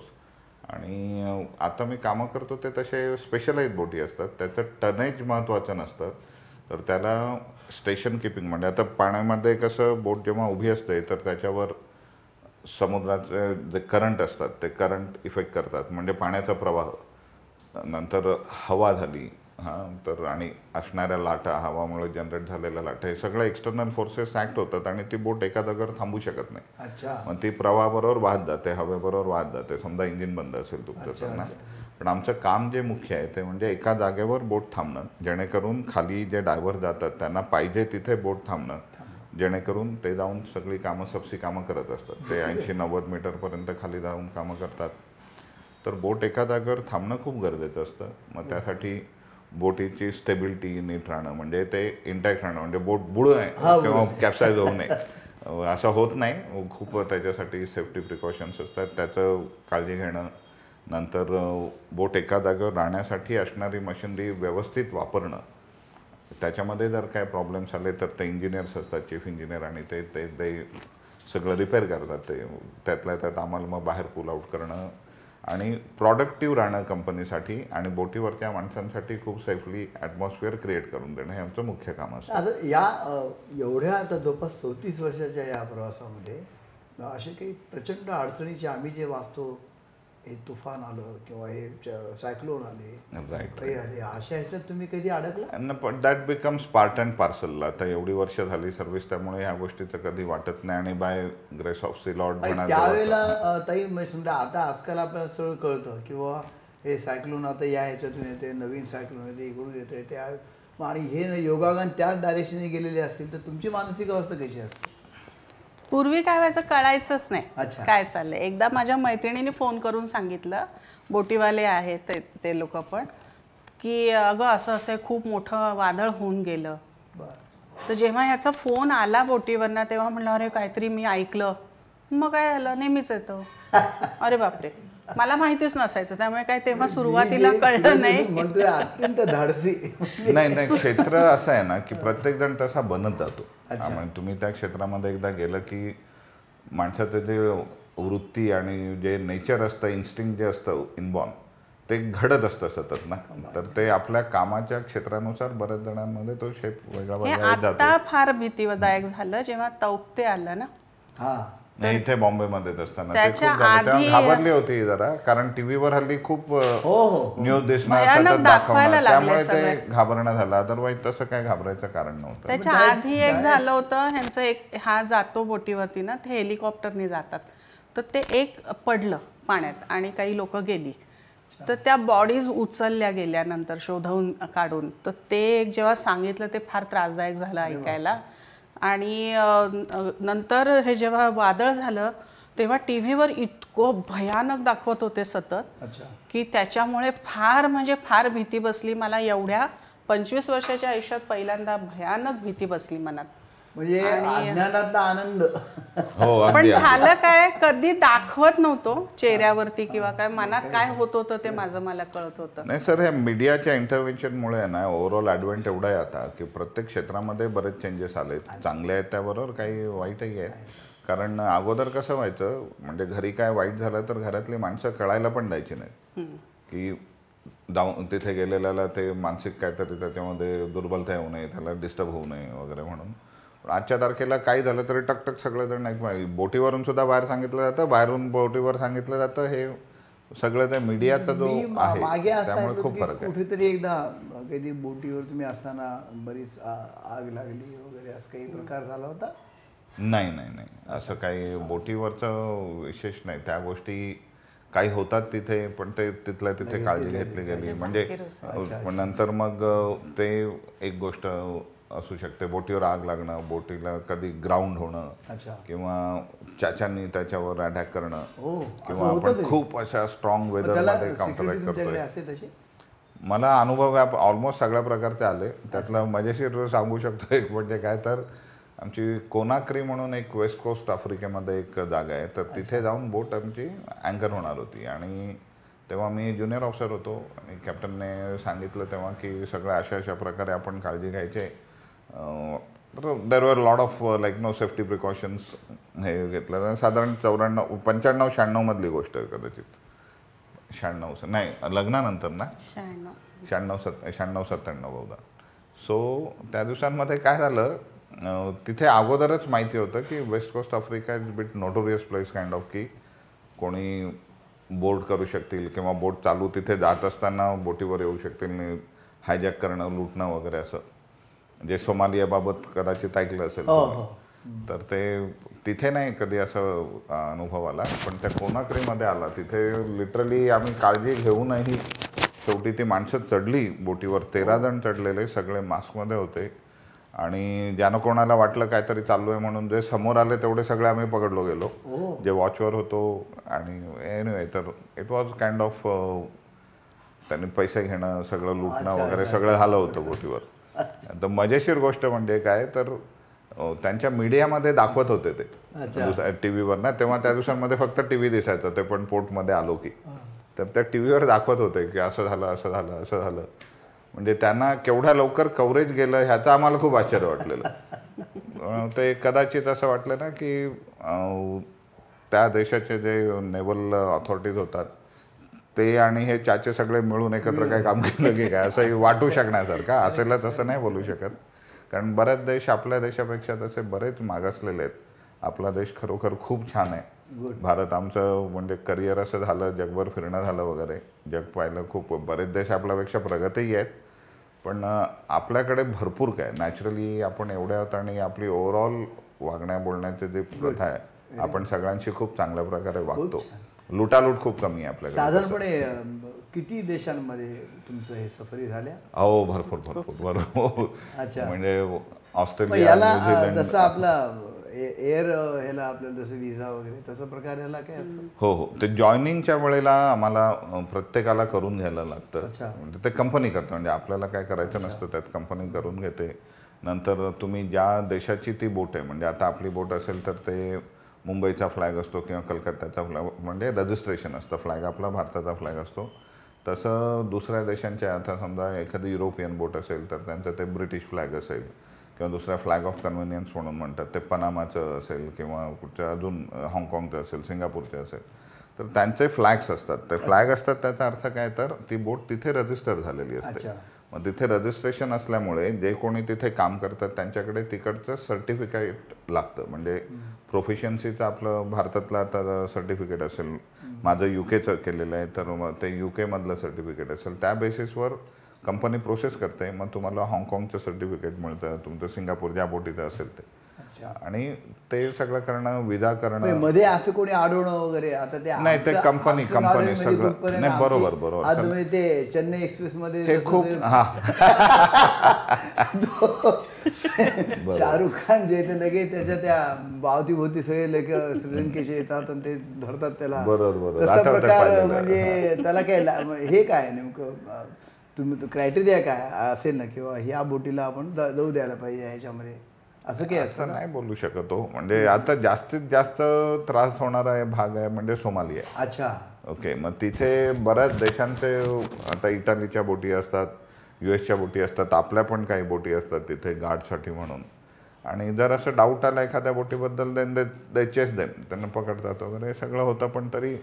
[0.68, 4.28] आणि आता मी कामं करतो ते तसे स्पेशलाइज बोटी असतात.
[4.38, 6.10] त्याचं टनेज महत्त्वाचं नसतं.
[6.70, 7.38] तर त्याला
[7.70, 11.72] स्टेशन किपिंग म्हणजे आता पाण्यामध्ये कसं बोट जेव्हा उभी असते तर त्याच्यावर
[12.78, 15.84] समुद्राचे जे करंट असतात ते करंट इफेक्ट करतात.
[15.90, 16.90] म्हणजे पाण्याचा प्रवाह.
[17.84, 19.28] नंतर हवा झाली
[19.62, 24.86] हां तर आणि असणाऱ्या लाटा हवामुळे जनरेट झालेल्या लाटा हे सगळं एक्सटर्नल फोर्सेस ॲक्ट होतात
[24.86, 26.64] आणि ती बोट एका जागेवर थांबू शकत नाही.
[26.78, 27.24] अच्छा.
[27.26, 29.78] मग ती प्रवाहाबरोबर वाहत जाते हवेबरोबर वाहत जाते.
[29.78, 31.44] समजा इंजिन बंद असेल तुमचं ना.
[32.00, 36.40] पण आमचं काम जे मुख्य आहे ते म्हणजे एका जागेवर बोट थांबणं जेणेकरून खाली जे
[36.40, 38.78] डायव्हर जातात त्यांना पाहिजे तिथे बोट थांबणं
[39.38, 42.30] जेणेकरून ते जाऊन सगळी कामं सबसी कामं करत असतात.
[42.30, 44.88] ते ऐंशी नव्वद मीटरपर्यंत खाली जाऊन कामं करतात.
[45.86, 48.08] तर बोट एका जागेवर थांबणं खूप गरजेचं असतं.
[48.34, 49.08] मग त्यासाठी
[49.52, 53.50] बोटीची स्टेबिलिटी नीट राहणं म्हणजे ते इंटॅक्ट राहणं म्हणजे बोट बुड आहे
[53.82, 54.88] किंवा कॅप्साईज होऊ नये.
[55.66, 56.68] असं होत नाही.
[56.70, 58.86] खूप त्याच्यासाठी सेफ्टी प्रिकॉशन्स असतात.
[58.96, 60.26] त्याचं काळजी घेणं
[60.90, 61.24] नंतर
[61.92, 65.38] बोट एका जागेवर राहण्यासाठी असणारी मशिनरी व्यवस्थित वापरणं.
[66.40, 70.52] त्याच्यामध्ये जर काय प्रॉब्लेम्स आले तर ते इंजिनियर्स असतात चीफ इंजिनियर आणि ते ते
[71.32, 72.18] सगळं रिपेअर करतात.
[72.18, 72.44] ते
[72.86, 74.88] त्यातल्या त्यात आम्हाला मग बाहेर पुल आउट करणं
[75.44, 81.64] आणि प्रॉडक्टिव्ह राहणं कंपनीसाठी आणि बोटीवरच्या माणसांसाठी खूप सेफली ॲटमॉस्फिअर क्रिएट करून देणं हे आमचं
[81.64, 82.32] मुख्य काम असतं.
[82.32, 82.84] आता या
[83.58, 86.38] एवढ्या आता जवळपास चौतीस वर्षाच्या या प्रवासामध्ये
[87.04, 89.50] असे काही प्रचंड अडचणीचे आम्ही जे वाचतो
[90.30, 91.68] हे तुफान आलं किंवा हे
[92.20, 95.58] सायक्लोन आले आले अशा ह्याच्यात तुम्ही कधी अडकला?
[95.58, 99.98] न पण that becomes part and parcel आता एवढी वर्ष झाली सर्व्हिस त्यामुळे ह्या गोष्टीचं
[100.00, 101.26] कधी वाटत नाही आणि by
[101.58, 106.40] grace of sea lord त्यावेळेला ताई म्हणजे समजा आता आजकाल आपल्याला सगळं कळतं किंवा
[106.84, 110.28] हे सायक्लोन आता या ह्याच्यातून येते नवीन सायक्लोन येते इकडून येते त्या
[110.78, 114.88] आणि हे योगागन त्याच डायरेक्शनने गेलेले असतील तर तुमची मानसिक अवस्था कशी असते?
[115.90, 116.60] पूर्वी काय व्हायचं?
[116.60, 117.42] कळायचंच नाही.
[117.56, 117.84] अच्छा.
[117.84, 118.38] काय चाललंय?
[118.38, 120.64] एकदा माझ्या मैत्रिणीने फोन करून सांगितलं
[121.10, 123.04] बोटीवाले आहेत ते ते लोक पण
[123.82, 126.76] की अगं असं असं खूप मोठं वादळ होऊन गेलं.
[127.14, 127.88] बरं.
[127.88, 131.52] तर जेव्हा ह्याचा फोन आला बोटीवरनं तेव्हा म्हणलं अरे काहीतरी मी ऐकलं.
[132.10, 132.78] मग काय झालं?
[132.78, 133.42] नेहमीच येतं.
[134.20, 134.89] अरे बापरे.
[135.16, 138.26] मला माहितीच नसायचं त्यामुळे काय तेव्हा सुरुवातीला कळलं नाही.
[138.28, 139.94] म्हणतोय अत्यंत धाडसी.
[140.32, 143.46] नाही नाही क्षेत्र असं आहे ना की प्रत्येक जण तसा बनत जातो.
[143.68, 145.96] त्यामुळे तुम्ही त्या क्षेत्रामध्ये एकदा गेलं की
[146.72, 147.38] माणसाचं जे
[147.98, 151.30] वृत्ती आणि जे नेचर असतं इन्स्टिंग जे असतं इनबॉर्न
[151.88, 153.16] ते घडत असतं सतत ना.
[153.54, 157.74] तर ते आपल्या कामाच्या क्षेत्रानुसार बऱ्याच जणांमध्ये तो शेप वेगळा वेगळा येत जातो.
[157.74, 160.64] आता फार भीतीदायक झालं जेव्हा तौकते आलं ना.
[161.18, 161.34] हा.
[161.80, 163.12] नाही इथे बॉम्बेमध्येच असताना.
[163.14, 163.84] ते त्याच्या खूप झालं.
[163.84, 167.34] तेव्हा आधी- घाबरली होती जरा कारण टीव्हीवर हल्ली खूप हो हो.
[167.38, 170.56] न्यूज दिसणार भयानक सतत दाखवायला लागले त्यामुळे ते घाबरणं झालं.
[170.56, 172.46] अदरवाईज तसं काय घाबरायचं कारण नव्हतं.
[172.46, 177.40] त्याच्या आधी एक झालं होतं ह्यांचं एक हा जातो बोटीवरती ना ते हेलिकॉप्टरने जातात.
[177.96, 179.16] तर ते एक पडलं
[179.48, 180.92] पाण्यात आणि काही लोक गेली.
[181.68, 184.90] तर त्या बॉडीज उचलल्या गेल्या नंतर शोधवून काढून.
[185.06, 188.16] तर ते एक जेव्हा सांगितलं ते फार त्रासदायक झालं ऐकायला.
[188.80, 189.34] आणि
[190.20, 192.10] नंतर हे जेव्हा वादळ झालं
[192.58, 195.54] तेव्हा टी व्हीवर इतकं भयानक दाखवत होते सतत
[196.30, 198.94] की त्याच्यामुळे फार म्हणजे फार भीती बसली.
[198.94, 199.66] मला एवढ्या
[200.08, 203.24] पंचवीस वर्षाच्या आयुष्यात पहिल्यांदा भयानक भीती बसली मनात.
[203.74, 205.42] म्हणजे अज्ञानातला आनंद.
[206.16, 211.50] हो पण झालं काय कधी दाखवत नव्हतो चेहऱ्यावरती किंवा काय मनात काय होत होतं ते
[211.50, 212.66] माझं मला कळत होतं.
[212.66, 217.46] नाही सर हे मीडियाच्या इंटरव्हेन्शनमुळे आहे ना ओव्हरऑल ॲडव्हेंट एवढा आहे आता की प्रत्येक क्षेत्रामध्ये
[217.46, 218.38] बरेच चेंजेस आले.
[218.38, 220.50] चांगले आहेत त्याबरोबर काही वाईटही आहेत.
[221.08, 225.74] कारण अगोदर कसं व्हायचं म्हणजे घरी काय वाईट झालं तर घरातली माणसं कळायला पण द्यायची
[225.74, 226.26] नाहीत.
[226.70, 226.92] की
[227.74, 232.82] जाऊन तिथे गेलेल्याला ते मानसिक काहीतरी त्याच्यामध्ये दुर्बलता येऊ नये त्याला डिस्टर्ब होऊ नये वगैरे
[232.82, 233.12] म्हणून.
[233.64, 237.88] आजच्या तारखेला काही झालं तरी टकटक सगळेजण नाही बोटीवरून सुद्धा बाहेर सांगितलं जातं.
[237.88, 239.46] बाहेरून बोटीवर सांगितलं जातं.
[239.46, 239.66] हे
[240.30, 241.46] सगळं त्या मीडियाचा जो
[241.76, 243.26] आहे त्यामुळे खूप फरक आहे.
[243.26, 243.96] कुठेतरी एकदा
[244.50, 245.88] कधी बोटीवर तुम्ही असताना
[246.24, 249.30] बरीच आग लागली वगैरे असं काही प्रकार झाला होता?
[249.98, 250.68] नाही नाही नाही.
[250.88, 253.40] असं काही बोटीवरचं विशेष नाही.
[253.46, 254.12] त्या गोष्टी
[254.72, 257.72] काही होतात तिथे पण ते तिथल्या तिथे काळजी घेतली गेली.
[257.72, 258.04] म्हणजे
[258.84, 259.64] पण नंतर मग
[260.18, 260.30] ते
[260.80, 261.26] एक गोष्ट
[261.90, 262.46] असू शकते.
[262.46, 265.08] बोटीवर आग लागणं बोटीला कधी ग्राउंड होणं
[265.66, 265.94] किंवा
[266.60, 268.22] चाच्यांनी त्याच्यावर अटॅक करणं
[268.86, 269.42] किंवा आपण?
[269.44, 272.48] खूप अशा स्ट्रॉंग वेदरमध्ये काउंटरॅक्ट तुमच्याकडे करतोय.
[273.20, 275.48] मला अनुभव ऑलमोस्ट सगळ्या प्रकारचे आले.
[275.72, 278.22] त्यातलं मजेशीर सांगू शकतो एक म्हणजे काय तर
[278.82, 282.26] आमची कोनाक्री म्हणून एक वेस्ट कोस्ट आफ्रिकेमध्ये एक जागा आहे.
[282.36, 283.68] तर तिथे जाऊन बोट आमची
[284.04, 284.84] अँकर होणार होती.
[284.86, 285.34] आणि
[285.90, 287.16] तेव्हा मी ज्युनियर ऑफिसर होतो.
[287.38, 291.48] आणि कॅप्टनने सांगितलं तेव्हा की सगळ्या अशा अशा प्रकारे आपण काळजी घ्यायचे
[293.30, 295.54] there were lot of like know safety precautions
[296.04, 296.74] हे घेतलं.
[296.74, 299.64] साधारण चौऱ्याण्णव पंच्याण्णव शहाण्णवमधली गोष्ट आहे कदाचित.
[300.80, 302.44] शहाण्णव नाही लग्नानंतर ना?
[302.74, 303.76] शहाण्णव.
[303.76, 305.14] सत् शहाण्णव सत्त्याण्णव बहुधा.
[305.86, 305.98] सो
[306.52, 312.02] त्या दिवसांमध्ये काय झालं तिथे अगोदरच माहिती होतं की west coast Africa is bit notorious
[312.02, 312.84] place kind of की
[313.58, 314.18] कोणी
[314.70, 318.78] बोट करू शकतील किंवा बोट चालू तिथे जात असताना बोटीवर येऊ शकतील
[319.28, 320.78] हायजॅक करणं लुटणं वगैरे असं.
[321.68, 324.68] जे सोमालियाबाबत कदाचित ऐकलं असेल हो, तुम्ही.
[324.68, 325.26] तर ते
[325.66, 329.28] तिथे नाही कधी असं अं, अनुभव आला पण त्या कोनाक्रीमध्ये आला?
[329.28, 331.74] तिथे लिटरली आम्ही काळजी घेऊनही
[332.46, 334.22] शेवटी ती माणसं चढली बोटीवर.
[334.34, 336.50] तेरा जण चढलेले सगळे मास्कमध्ये होते.
[337.14, 341.44] आणि ज्यानं कोणाला वाटलं काहीतरी चालू आहे म्हणून जे समोर आले तेवढे सगळे आम्ही पकडलो
[341.44, 341.66] गेलो.
[341.84, 342.20] हो.
[342.24, 343.00] जे वॉचवर होतो
[343.46, 343.78] आणि
[344.18, 345.80] एनिवे तर इट वॉज काइंड ऑफ
[347.28, 350.38] त्यांनी पैसे घेणं सगळं लुटणं वगैरे सगळं झालं होतं बोटीवर.
[350.76, 352.94] तर मजेशीर गोष्ट म्हणजे काय तर
[353.82, 355.42] त्यांच्या मीडियामध्ये दाखवत होते ते.
[356.42, 359.88] टी व्हीवर ना तेव्हा त्या दिवसांमध्ये फक्त टी व्ही दिसायचं ते पण पोर्टमध्ये आलो की.
[360.58, 363.44] तर त्या टी व्हीवर दाखवत होते की असं झालं असं झालं असं झालं.
[364.14, 368.88] म्हणजे त्यांना केवढ्या लवकर कव्हरेज गेलं ह्याचं आम्हाला खूप आश्चर्य वाटलेलं.
[368.96, 370.68] ते कदाचित असं वाटलं ना की
[372.32, 374.84] त्या देशाचे जे नेव्हल ऑथॉरिटीज होतात
[375.80, 378.68] ते आणि हे चाचे सगळे मिळून एकत्र काय काम केलं की काय?
[378.68, 379.92] असंही वाटू शकण्यासारखं.
[379.92, 381.30] असेलच असं नाही बोलू शकत.
[381.92, 384.90] कारण बरेच देश आपल्या देशापेक्षा तसे बरेच मागासलेले आहेत.
[385.42, 387.02] आपला देश खरोखर खूप छान आहे.
[387.62, 390.98] भारत आमचं म्हणजे करिअर असं झालं जगभर फिरणं झालं वगैरे.
[391.30, 392.14] जग पाहिलं खूप.
[392.14, 393.86] बरेच देश आपल्यापेक्षा प्रगतही आहेत.
[394.64, 394.84] पण
[395.28, 396.50] आपल्याकडे भरपूर काय?
[396.58, 399.04] नॅचरली आपण एवढ्या आहोत आणि आपली ओव्हरऑल
[399.40, 403.42] वागण्या बोलण्याची जी प्रथा आहे आपण सगळ्यांशी खूप चांगल्या प्रकारे वागतो.
[403.92, 405.16] लुटालूट खूप कमी आहे आपल्याकडे.
[405.16, 405.80] साधारणपणे
[406.54, 407.54] किती देशांमध्ये
[407.88, 408.94] तुमचं हे सफरी झाल्या?
[409.14, 410.86] हो भरपूर भरपूर भरपूर.
[411.18, 411.44] अच्छा.
[411.44, 411.98] म्हणजे
[412.34, 412.94] ऑस्ट्रेलिया
[413.54, 414.14] जसं आपला
[414.72, 415.28] एअर
[415.60, 418.26] ह्याला आपल्याला जसं विजा वगैरे तसं प्रकार याला काय असतं?
[418.40, 418.66] हो हो.
[418.82, 420.50] ते जॉईनिंगच्या वेळेला आम्हाला
[420.92, 422.46] प्रत्येकाला करून घ्यायला लागतं.
[422.46, 422.70] अच्छा.
[422.78, 423.68] म्हणजे ते कंपनी करते.
[423.70, 426.28] म्हणजे आपल्याला काय करायचं नसतं त्यात कंपनी करून घेते.
[426.82, 430.76] नंतर तुम्ही ज्या देशाची ती बोट आहे म्हणजे आता आपली बोट असेल तर ते
[431.24, 434.56] मुंबईचा फ्लॅग असतो किंवा कलकत्त्याचा फ्लॅग म्हणजे रजिस्ट्रेशन असतं.
[434.56, 436.10] फ्लॅग आपला भारताचा फ्लॅग असतो.
[436.68, 441.62] तसं दुसऱ्या देशांच्या आता समजा एखादी युरोपियन बोट असेल तर त्यांचं ते ब्रिटिश फ्लॅग असेल.
[442.18, 444.06] किंवा दुसऱ्या फ्लॅग ऑफ कन्व्हिनियन्स म्हणून म्हणतात.
[444.14, 448.20] ते पनामाचं असेल किंवा कुठच्या अजून हाँगकाँगचं असेल सिंगापूरचं असेल.
[448.78, 449.98] तर त्यांचे फ्लॅग्स असतात.
[450.10, 451.48] ते फ्लॅग असतात त्याचा अर्थ काय?
[451.58, 453.68] तर ती बोट तिथे रजिस्टर झालेली असते.
[454.12, 459.68] मग तिथे रजिस्ट्रेशन असल्यामुळे जे कोणी तिथे काम करतात त्यांच्याकडे तिकडचं सर्टिफिकेट लागतं.
[459.68, 459.96] म्हणजे
[460.50, 463.56] प्रोफिशन्सीचं आपलं भारतातलं आता सर्टिफिकेट असेल
[464.04, 468.12] माझं यू केचं केलेलं आहे तर मग ते यू केमधलं सर्टिफिकेट असेल त्या बेसिसवर
[468.66, 469.70] कंपनी प्रोसेस करते.
[469.70, 473.42] मग तुम्हाला हाँगकाँगचं सर्टिफिकेट मिळतं तुमचं सिंगापूर ज्या बोटीचं असेल ते.
[474.24, 474.54] आणि
[474.92, 476.54] ते सगळं करणं म्हणजे करणं.
[476.54, 481.82] मध्ये असं कोणी अडवणं वगैरे आता ते नाही, ते knowledge मध्ये सगळं- नाही, बरोबर, बरोबर.
[481.82, 484.02] ते चेन्नई एक्सप्रेस मध्ये जसं खूप ते हा.
[487.78, 491.06] शाहरुख खान जे ते लगेच त्याच्या त्या बावतीभोवती सगळे लेख
[491.42, 493.44] श्रीलंकेचे येतात आणि ते धरतात त्याला.
[493.46, 494.86] बरोबर, बरोबर.
[494.86, 496.00] म्हणजे त्याला काय
[496.46, 497.30] हे काय नेमकं?
[498.18, 502.54] तुम्ही क्रायटेरिया काय असेल ना किंवा ह्या बोटीला आपण जाऊ द्यायला पाहिजे ह्याच्यामध्ये?
[503.10, 506.20] असं काही असं नाही बोलू शकत हो म्हणजे आता जास्तीत जास्त
[506.68, 508.66] त्रास होणारा हे भाग आहे म्हणजे सोमाली आहे.
[508.76, 509.14] अच्छा.
[509.48, 511.54] ओके मग तिथे बऱ्याच देशांचे
[512.12, 513.46] आता इटालीच्या बोटी असतात
[514.00, 517.42] यू एसच्या बोटी असतात आपल्या पण काही बोटी असतात तिथे गार्डसाठी म्हणून.
[518.04, 522.54] आणि जर असं डाऊट आला एखाद्या बोटीबद्दल देन दे चेस देम त्यांना पकडतात वगैरे हे
[522.54, 523.56] सगळं होतं पण तरी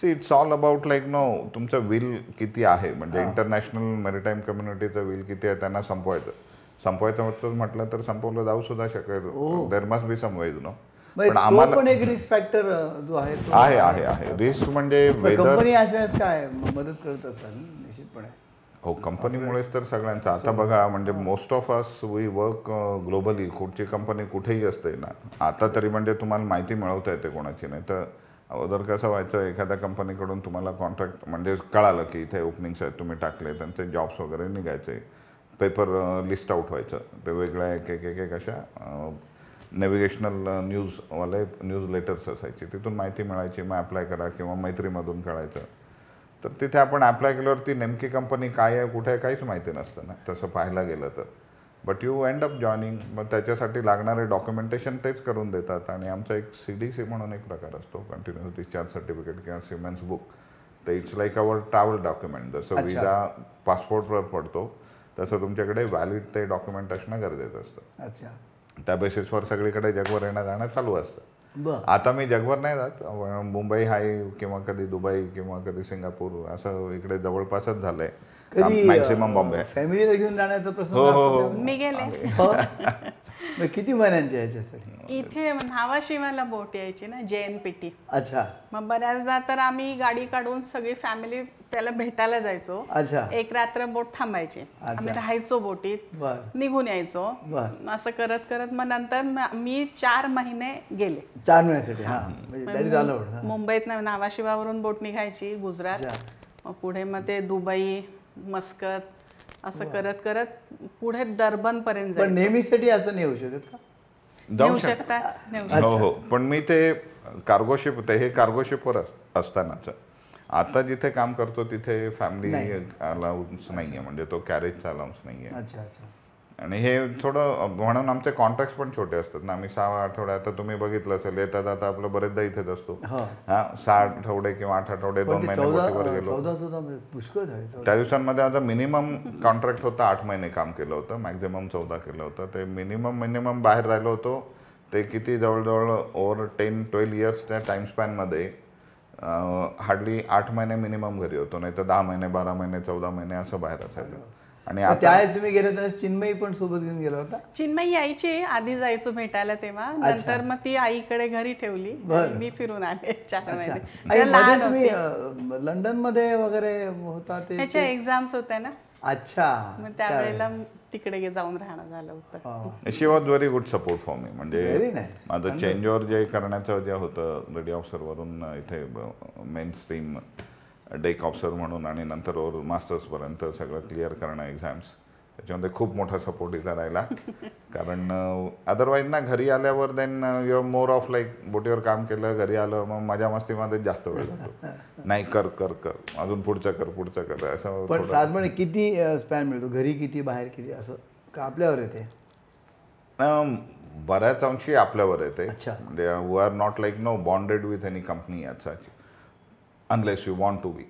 [0.00, 2.92] see it's all about like know तुमचं विल किती आहे?
[2.92, 5.56] म्हणजे इंटरनॅशनल मेरिटाईम कम्युनिटीचं विल किती आहे?
[5.60, 6.30] त्यांना संपवायचं.
[6.84, 7.22] संपवायचं
[7.56, 9.30] म्हटलं- तर संपवलं जाऊ सुद्धा शकेल
[9.70, 10.70] there must be some ways know
[11.16, 12.62] पण आम्हाला पण एक रिस्क फॅक्टर
[13.08, 14.36] जो आहे तो आहे आहे आहे.
[14.38, 18.28] रिस्क म्हणजे वेदर कंपनी अशा वेळेस काय मदत करत असाल ना, निश्चितपणे?
[18.84, 20.30] हो कंपनीमुळेच तर सगळ्यांचं.
[20.30, 22.70] आता बघा म्हणजे most of us we work
[23.06, 25.06] globally कुठची कंपनी कुठेही असते ना.
[25.40, 27.82] आता तरी म्हणजे तुम्हाला माहिती मिळवता येते कोणाची नाही.
[27.88, 28.04] तर
[28.50, 33.52] अगोदर कसं व्हायचं एखाद्या कंपनीकडून तुम्हाला कॉन्ट्रॅक्ट म्हणजे कळालं की इथे ओपनिंग्स आहेत तुम्ही टाकले
[33.52, 35.17] त्यांचे जॉब्स वगैरे निघायचे.
[35.60, 35.88] पेपर
[36.26, 36.98] लिस्ट आउट व्हायचं.
[37.26, 38.60] ते वेगळ्या एक एक एक एक अशा
[39.72, 42.66] नेव्हिगेशनल न्यूजवाले न्यूज लेटर्स असायचे.
[42.72, 45.60] तिथून माहिती मिळायची मग अप्लाय करा किंवा मैत्रीमधून कळायचं.
[46.42, 50.14] तर तिथे आपण अप्लाय केल्यावरती नेमकी कंपनी काय आहे कुठे आहे काहीच माहिती नसतं ना.
[50.28, 51.24] तसं पाहायला गेलं तर.
[51.84, 55.90] But you end up joining मग त्याच्यासाठी लागणारे डॉक्युमेंटेशन तेच करून देतात.
[55.90, 60.02] आणि आमचा एक सी डी सी म्हणून एक प्रकार असतो कंटिन्युअस डिस्चार्ज सर्टिफिकेट किंवा सिमेंट्स
[60.02, 60.22] बुक
[60.86, 62.82] तर it's like our travel document जसं.
[62.82, 63.24] विजा
[63.66, 64.70] पासपोर्टवर पडतो.
[65.18, 68.04] तसं तुमच्याकडे व्हॅलिड ते डॉक्युमेंट असणं गरजेचं असतं.
[68.04, 68.28] अच्छा.
[68.86, 71.80] त्या बेसिसवर सगळीकडे जगभर येणं जाणं चालू असतं.
[71.88, 73.02] आता मी जगभर नाही जात
[73.44, 74.08] मुंबई हाय
[74.40, 78.10] किंवा कधी दुबई किंवा कधी सिंगापूर असं इकडे जवळपासच झालंय.
[78.86, 79.62] मॅक्सिमम बॉम्बे.
[79.74, 81.48] फॅमिलीला घेऊन जाण्याचा प्रश्न हो हो हो.
[81.52, 82.04] मी गेले.
[82.36, 82.52] हो?
[83.58, 87.90] मग किती महिन्यांचे ह्याच्यासाठी इथे न्हावाशिवाला बोट यायची ना जे एन पी टी.
[88.08, 88.44] अच्छा.
[88.72, 92.86] मग बऱ्याचदा तर आम्ही गाडी काढून सगळी फॅमिली त्याला भेटायला जायचो.
[92.90, 93.28] अच्छा.
[93.32, 94.60] एक रात्र बोट थांबायची.
[94.82, 95.98] आम्ही राहायचो बोटीत.
[96.54, 97.32] निघून यायचो.
[97.88, 101.20] असं करत करत मग नंतर म- चार महिने गेले.
[101.46, 102.20] चार महिन्यासाठी हा.
[102.48, 103.40] म्हणजे हा.
[103.44, 105.98] मुंबईत नावाशिवावरून बोट निघायची गुजरात.
[106.64, 108.00] मग पुढे मग ते दुबई
[108.36, 109.00] मस्कत
[109.64, 110.46] असं करत करत
[111.00, 112.34] पुढे डर्बन पर्यंत पण जायचं.
[112.34, 113.76] नेहमीसाठी असं नाही होऊ शकत का?
[114.58, 115.18] जाऊ नेऊ शकता.
[115.52, 116.10] नेऊ हो हो.
[116.10, 116.92] पण मी ते
[117.46, 118.98] कार्गो शिप ते हे कार्गो शिपवर
[119.36, 119.88] असतानाच.
[120.50, 124.00] आता जिथे काम करतो तिथे फॅमिली अलाउन्स नाहीये.
[124.00, 125.48] म्हणजे तो कॅरेजचा अलाउन्स नाहीये.
[125.48, 126.04] अच्छा अच्छा.
[126.64, 129.52] आणि हे थोडं म्हणून आमचे कॉन्ट्रॅक्ट पण छोटे असतात ना.
[129.52, 132.98] आम्ही सहा आठवडे आता तुम्ही बघितलं असेल येतात आता आपलं बरेचदा इथेच असतो.
[133.08, 133.18] हो.
[133.48, 136.40] हा सहा आठवडे किंवा आठ आठवडे दोन महिने गेलो.
[137.84, 141.16] त्या दिवसांमध्ये आता मिनिमम कॉन्ट्रॅक्ट होतं आठ महिने काम केलं होतं.
[141.16, 142.46] मॅक्झिमम चौदा केलं होतं.
[142.46, 144.54] ते मिनिमम मिनिमम बाहेर राहिलो होतो.
[144.92, 148.50] ते किती जवळजवळ ओव्हर टेन ट्वेल्व इयर्स त्या टाइम स्पॅनमध्ये
[149.22, 153.60] हार्डली आठ महिने मिनिमम घरी होतो नाही तर दहा महिने बारा महिने चौदा महिने असं
[153.60, 154.16] बाहेर असायचं.
[154.66, 157.38] आणि त्यावेळेस तुम्ही गेले तर चिन्मयी पण सोबत घेऊन गेला होता?
[157.56, 159.92] चिन्मयी यायची आधी जायचो भेटायला तेव्हा.
[159.98, 161.92] नंतर मग ती आईकडे घरी ठेवली
[162.38, 164.30] मी फिरून आले चार महिने.
[164.32, 168.70] लहानमध्ये अं, लंडनमध्ये वगैरे होता ते ह्याच्या एक्झाम्स होत्या ना.
[169.02, 170.48] अच्छा मग त्यावेळेला
[170.92, 172.90] तिकडे गे- जाऊन राहणं झालं होतं.
[172.90, 175.26] She was very good support for me Very म्हणजे nice.
[175.28, 178.84] माझं चेंज ओव्हर जे करण्याचं जे होतं रेडी ऑफिसरवरून इथे
[179.44, 180.18] मेन स्ट्रीम
[180.92, 184.84] डेक ऑफिसर म्हणून आणि नंतर मास्टर्सपर्यंत सगळं क्लिअर करणं एक्झाम्स
[185.38, 187.02] त्याच्यामध्ये खूप मोठा सपोर्ट इथं राहिला.
[187.74, 188.08] कारण
[188.66, 193.00] अदरवाईज ना घरी आल्यावर then your more of like बोटीवर काम केलं घरी आलं मग
[193.06, 194.66] मजा मस्तीमध्ये जास्त वेळ जातो.
[195.04, 195.92] नाही कर कर कर.
[196.18, 197.46] अजून पुढचं कर पुढचं कर.
[197.54, 199.68] असं पण साधारण किती स्पॅन मिळतो?
[199.68, 200.72] घरी किती बाहेर किती?
[200.72, 200.94] असं
[201.34, 202.06] का आपल्यावर येते?
[204.06, 205.48] बऱ्याच अंशी आपल्यावर येते.
[205.48, 205.74] अच्छा.
[205.80, 208.82] म्हणजे we are not like know bonded with any company याचाच
[209.90, 210.84] unless you want to be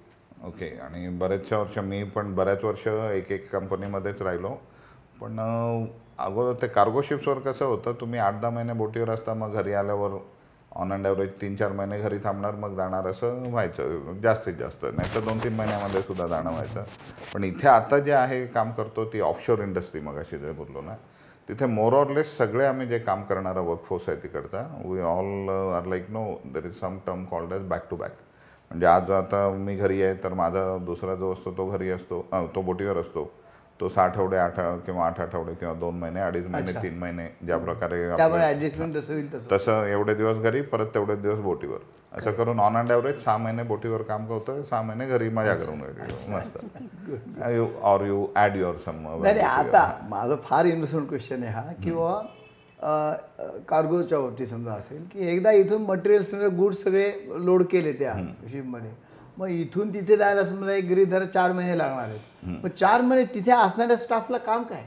[0.47, 4.49] okay आणि बरेचशा वर्ष मी पण बऱ्याच वर्ष एक एक कंपनीमध्येच राहिलो.
[5.21, 5.39] पण
[6.19, 10.19] अगोदर ते कार्गो शिप्सवर कसं होतं तुम्ही आठ दहा महिने बोटीवर असता मग घरी आल्यावर
[10.73, 14.85] ऑन अँड ॲव्हरेज तीन चार महिने घरी थांबणार मग जाणार असं व्हायचं जास्तीत जास्त.
[14.85, 16.85] नाही तर दोन तीन महिन्यामध्ये सुद्धा जाणं व्हायचं.
[17.35, 20.95] पण इथे आता जे आहे काम करतो ती ऑफशोर इंडस्ट्री मग अशी जे बोललो ना
[21.49, 24.67] तिथे मोर ऑरलेस सगळे आम्ही जे काम करणारा वर्कफोर्स आहे तिकडचा.
[24.85, 26.25] We all are like know
[26.55, 28.17] there is some term called as back to back
[28.71, 32.63] म्हणजे आज आता मी घरी आहे तर माझा दुसरा जो असतो तो घरी असतो तो
[32.63, 33.31] बोटीवर असतो.
[33.81, 36.73] तो सहा आठवडे आठ किंवा आठ आठवडे किंवा दोन महिने अडीच महिने.
[36.83, 37.99] तीन महिने ज्या प्रकारे
[39.51, 39.85] तसं.
[39.87, 41.79] एवढे दिवस घरी परत तेवढे दिवस बोटीवर.
[42.13, 45.81] असं करून ऑन अँड ॲव्हरेज सहा महिने बोटीवर काम करतोय सहा महिने घरी मजा करून
[46.35, 46.59] मस्त.
[47.51, 49.07] You or you add your some
[49.45, 52.21] आता माझा फार इनोसंट क्वेश्चन आहे हा किंवा
[52.81, 57.11] कार्गोच्या बाबतीत समजा असेल की एकदा इथून मटेरियल सगळे गुड्स सगळे
[57.47, 58.15] लोड केले त्या
[58.51, 58.91] शिपमध्ये
[59.39, 62.61] मग इथून तिथे जायला समजा एक गरीब धरा चार महिने लागणार आहेत.
[62.65, 64.83] मग चार महिने तिथे असणाऱ्या स्टाफला काम काय?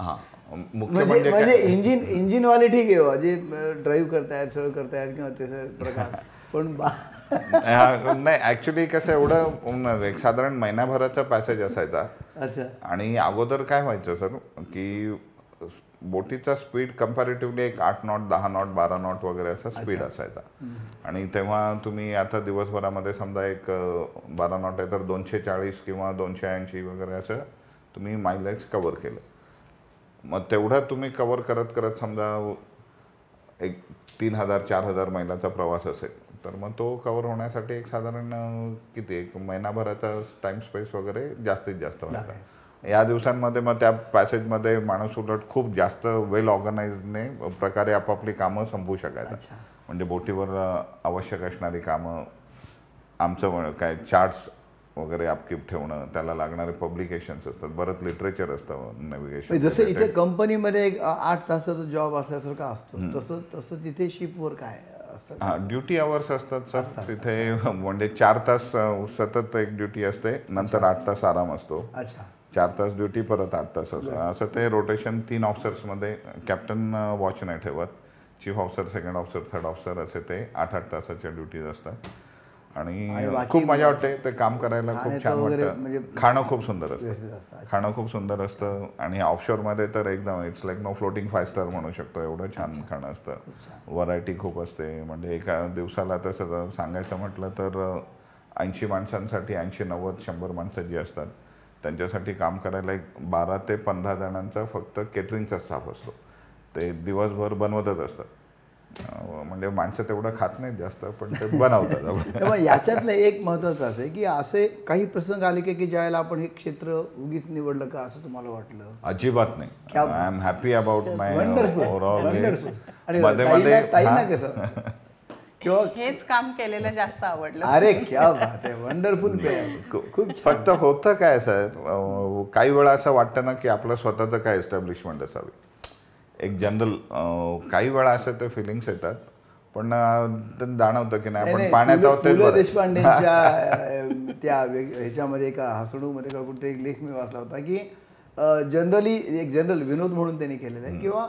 [0.00, 0.16] हां
[0.50, 3.34] मुख्य म्हणजे म्हणजे म्हणजे इंजिन इंजिनवाले ठीक आहे जे
[3.82, 6.14] ड्राईव्ह करतायत सगळं करतायत किंवा तसे प्रकार.
[6.54, 12.06] पण नाही ऍक्च्युली कसं एवढं एक साधारण महिन्याभराचा पॅसेज असायचा.
[12.36, 12.62] अच्छा.
[12.82, 14.36] आणि अगोदर काय व्हायचं सर
[14.72, 15.10] की
[16.02, 20.40] बोटीचा स्पीड कम्पॅरेटिव्हली एक आठ नॉट दहा नॉट बारा नॉट वगैरे असा स्पीड असायचा.
[21.04, 23.70] आणि तेव्हा तुम्ही आता दिवसभरामध्ये समजा एक
[24.36, 27.38] बारा नॉट आहे तर दोनशे चाळीस किंवा दोनशे ऐंशी वगैरे असं
[27.94, 29.20] तुम्ही मायलेज कवर केलं.
[30.24, 32.54] मग तेवढं तुम्ही कवर करत करत समजा
[33.60, 33.80] एक
[34.20, 36.10] तीन हजार चार हजार मैलाचा प्रवास असेल
[36.44, 42.04] तर मग तो कवर होण्यासाठी एक साधारण किती एक महिनाभराचा टाइम स्पेस वगैरे जास्तीत जास्त
[42.04, 42.32] व्हायचा
[42.82, 47.28] या दिवसांमध्ये मग त्या पॅसेजमध्ये माणूस उलट खूप जास्त वेल ऑर्गनाइजने
[47.60, 49.34] प्रकारे आपापली कामं संपवू शकायचा.
[49.34, 49.56] अच्छा.
[49.88, 50.48] म्हणजे बोटीवर
[51.04, 52.22] आवश्यक असणारी कामं
[53.20, 54.48] आमचं काय चार्ट्स
[54.96, 60.84] वगैरे अपकीप ठेवणं त्याला लागणारे पब्लिकेशन्स असतात बरंच लिटरेचर असतं नेव्हिगेशन म्हणजे जसं इथे कंपनीमध्ये
[60.86, 64.78] एक आठ तासाचा जॉब असल्यासारखा असतो तसं तसं तिथे शिपवर काय
[65.14, 65.34] असतं?
[65.42, 66.82] हा ड्युटी आवर्स असतात सर.
[67.08, 68.70] तिथे म्हणजे चार तास
[69.16, 71.84] सतत एक ड्युटी असते नंतर आठ तास आराम असतो.
[71.94, 72.22] अच्छा.
[72.52, 76.14] चार तास ड्युटी परत आठ तास असतं असं ते रोटेशन तीन ऑफिसर्समध्ये
[76.48, 77.86] कॅप्टन वॉच नाही ठेवत.
[78.44, 82.08] Chief officer second officer third officer असे ते आठ आठ तासाच्या ड्युटीज असतात.
[82.76, 85.74] आणि खूप मजा वाटते ते काम करायला खूप छान वाटतं.
[85.80, 87.64] म्हणजे खाणं खूप सुंदर असतं.
[87.70, 88.86] खाणं खूप सुंदर असतं.
[88.98, 92.22] आणि ऑफशोअरमध्ये तर एकदम it's like know floating five star म्हणू शकतो.
[92.22, 93.36] एवढं छान खाणं असतं.
[93.88, 95.02] व्हरायटी खूप असते.
[95.02, 97.98] म्हणजे एका दिवसाला तसं सांगायचं म्हटलं तर
[98.60, 101.26] ऐंशी माणसांसाठी ऐंशी नव्वद शंभर माणसं जी असतात
[101.82, 106.14] त्यांच्यासाठी काम करायला एक बारा ते पंधरा जणांचा फक्त केटरिंगचा स्टाफ असतो.
[106.76, 108.24] ते दिवसभर बनवतच असतात.
[109.46, 112.54] म्हणजे माणसं तेवढं खात नाहीत जास्त पण ते बनवतात.
[112.64, 116.46] याच्यातलं एक महत्वाचं असं आहे की असे काही प्रसंग आले की की ज्यावेळेला आपण हे
[116.46, 118.84] क्षेत्र उगीच निवडलं का असं तुम्हाला वाटलं?
[119.04, 119.70] अजिबात नाही.
[119.98, 121.36] I am happy about my.
[121.86, 123.80] ओव्हरऑलमध्ये मध्ये
[125.60, 127.64] हेच काम केलेलं जास्त आवडलं.
[127.66, 129.36] अरे क्या बात आहे वंडरफुल
[130.12, 131.66] खूप फक्त होतं काय सर
[132.54, 135.50] काही वेळा असं वाटतं ना की आपलं स्वतःचं काय एस्टॅब्लिशमेंट असावी.
[136.40, 136.94] एक जनरल
[137.70, 139.14] काही वेळा असं ते फिलिंग्स येतात
[139.74, 139.90] पण
[140.78, 142.54] जाणवतं की नाही आपण नाही, पाण्यात पु ल- आहोत तेच पु ल बरं.
[142.54, 147.78] देशपांडेंच्या त्या ह्याच्यामध्ये एका हसडूमध्ये का कुठे एक लेख मी वाचला होता की
[148.72, 151.26] जनरली एक जनरल विनोद म्हणून त्यांनी केलेला आहे किंवा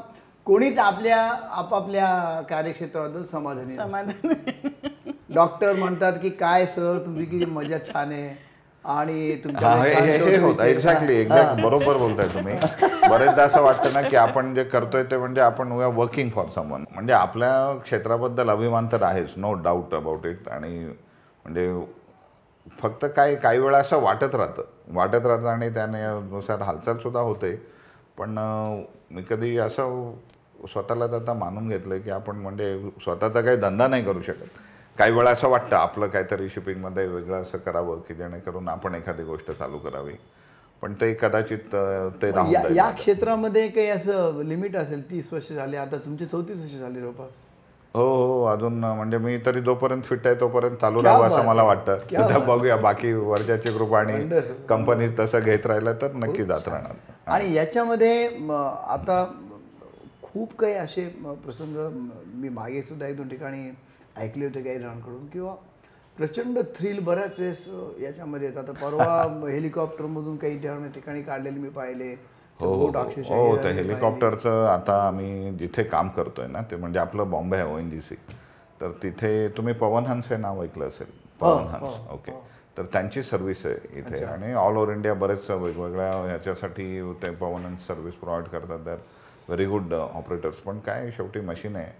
[0.49, 1.17] कोणीच आपल्या
[1.51, 2.05] आपापल्या
[2.49, 3.75] कार्यक्षेत्राबद्दल समाधानी.
[3.75, 5.11] समाधान.
[5.33, 8.29] डॉक्टर म्हणतात की काय सर तुमची किती मजा छान आहे
[8.83, 11.21] आणि हा, हे हे- हे एक्झॅक्टली हा.
[11.21, 12.55] एक्झॅक्ट बरोबर बोलताय तुम्ही.
[13.09, 16.49] बरेचदा असं वाटतं ना की आपण जे करतोय ते म्हणजे आपण we are working for
[16.55, 17.51] someone म्हणजे आपल्या
[17.83, 21.71] क्षेत्राबद्दल अभिमान तर आहेच नो डाऊट अबाउट इट आणि म्हणजे
[22.81, 24.63] फक्त काय काही वेळा असं वाटत राहतं.
[24.87, 27.55] वाटत राहतं आणि त्यानुसार हालचाल सुद्धा होते.
[28.17, 28.35] पण
[29.11, 30.13] मी कधी असं
[30.67, 34.57] स्वतःला आता मानून घेतलं की आपण म्हणजे स्वतःचा काही धंदा नाही करू शकत.
[34.97, 39.51] काही वेळा असं वाटतं आपलं काहीतरी शिपिंगमध्ये वेगळं असं करावं की जेणेकरून आपण एखादी गोष्ट
[39.51, 40.13] चालू करावी.
[40.81, 41.75] पण ते कदाचित
[42.21, 42.89] ते या या.
[42.91, 47.31] क्षेत्रामध्ये काही असं लिमिट असेल तीस वर्ष झाले आता तुमचे चौतीस वर्ष झाले जवळपास.
[47.95, 51.63] हो हो अजून म्हणजे मी तरी जोपर्यंत फिट आहे तोपर्यंत चालू राहावं असं मला.
[51.63, 52.39] वाटतं.
[52.45, 54.23] बघूया बाकी वर्षाची कृपा आणि.
[54.69, 56.95] कंपनी तसं घेत राहिलं तर नक्की जात राहणार.
[57.27, 58.25] आणि याच्यामध्ये
[58.87, 59.23] आता
[60.33, 61.07] खूप काही असे
[61.43, 63.69] प्रसंग म, मागे सुद्धा एक दोन ठिकाणी
[64.17, 65.55] ऐकले होते काही जणांकडून किंवा
[66.17, 67.65] प्रचंड थ्रिल बऱ्याच वेळेस
[68.01, 68.69] याच्यामध्ये येतात.
[68.69, 70.57] आता परवा हेलिकॉप्टरमधून काही
[70.95, 72.15] ठिकाणी काढलेले मी पाहिले.
[72.15, 73.81] ते हो हो, अक्षरशः हो ते पाहिले.
[73.81, 78.01] हेलिकॉप्टरचं आता आम्ही जिथे काम करतोय ना ते म्हणजे आपलं बॉम्बे आहे ओ एन जी
[78.01, 78.15] सी.
[78.81, 81.07] तर तिथे तुम्ही पवन हंस हे नाव ऐकलं असेल?
[81.39, 81.93] पवन हंस.
[82.11, 82.31] ओके.
[82.77, 87.87] तर त्यांची सर्व्हिस आहे इथे आणि ऑल ओव्हर इंडिया बरेच वेगवेगळ्या ह्याच्यासाठी ते पवन हंस
[87.87, 88.85] सर्व्हिस प्रोव्हाइड करतात.
[88.85, 88.97] तर
[89.49, 91.91] व्हेरी गुड ऑपरेटर्स पण काय शेवटी machine आहे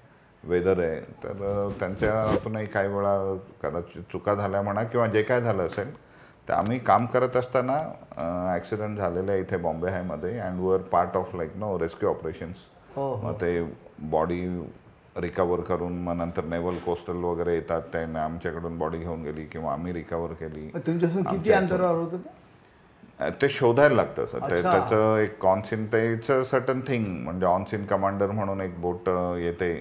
[0.43, 0.99] वेदर आहे.
[1.23, 3.15] तर अ, त्यांच्यातूनही काही वेळा
[3.63, 5.93] कदाचित चुका झाल्या म्हणा किंवा जे काय झालं असेल
[6.47, 7.77] तर आम्ही काम करत असताना
[8.53, 12.67] ॲक्सिडेंट झालेलं आहे इथे Bombay हायमध्ये and were part of like know rescue operations
[13.23, 13.61] मग ते
[14.09, 14.41] बॉडी
[15.15, 19.93] रिकवर करून मग नंतर नेव्हल कोस्टल वगैरे येतात त्याने आमच्याकडून बॉडी घेऊन गेली किंवा आम्ही
[19.93, 20.67] रिकवर केली.
[20.77, 22.17] तुमच्यापासून किती अंतरावर होतं
[23.41, 23.49] ते?
[23.49, 24.61] शोधायला लागतं सर ते.
[24.61, 29.09] त्याचं एक ऑनसीन ते इट्स अ सर्टन थिंग म्हणजे ऑनसीन कमांडर म्हणून एक बोट
[29.39, 29.73] येते.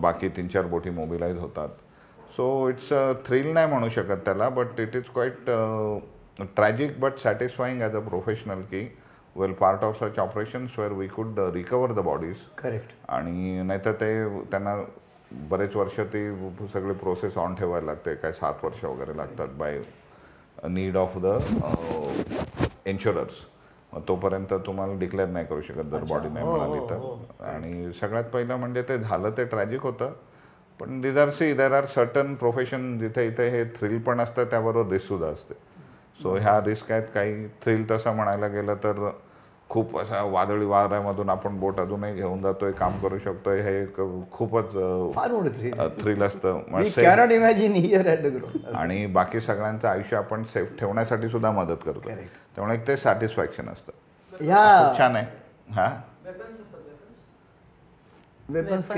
[0.00, 1.68] बाकी तीन चार बोटी मोबिलाईज होतात.
[2.36, 5.50] सो इट्स अ थ्रिल नाही म्हणू शकत त्याला but it is quite
[6.56, 8.86] tragic but satisfying as a professional की
[9.36, 14.12] well part of such operations where we could recover the bodies correct आणि नाहीतर ते
[14.50, 14.76] त्यांना
[15.50, 16.22] बरेच वर्ष ती
[16.72, 18.14] सगळी प्रोसेस ऑन ठेवायला लागते.
[18.14, 19.78] काय सात वर्ष वगैरे लागतात by
[20.68, 21.38] need of the
[22.86, 23.44] insurers
[23.92, 27.44] मग तोपर्यंत तुम्हाला डिक्लेअर नाही करू शकत जर बॉडी नाही मिळाली तर.
[27.44, 30.12] आणि सगळ्यात पहिलं म्हणजे ते झालं ते ट्रॅजिक होतं.
[30.80, 34.92] पण these are see there are certain profession जिथे इथे हे थ्रिल पण असतं त्याबरोबर
[34.92, 35.54] रिस्क सुद्धा असते.
[36.22, 39.10] सो ह्या रिस्क आहेत काही थ्रिल तसं म्हणायला गेलं तर
[39.70, 43.60] खूप अशा वादळी वाऱ्यामधून आपण बोट अजूनही घेऊन जातोय काम करू शकतोय.
[43.60, 44.00] हे एक
[44.32, 44.64] खूपच
[46.02, 46.60] थ्रिल असतं.
[48.74, 52.00] आणि बाकी सगळ्यांचं आयुष्य आपण सेफ ठेवण्यासाठी सुद्धा मदत करतो.
[52.00, 52.54] Correct.
[52.54, 53.92] त्यामुळे एक ते सॅटिस्फॅक्शन असतं.
[54.98, 55.26] छान आहे.
[55.72, 56.00] हा?
[58.48, 58.90] वेपन्स.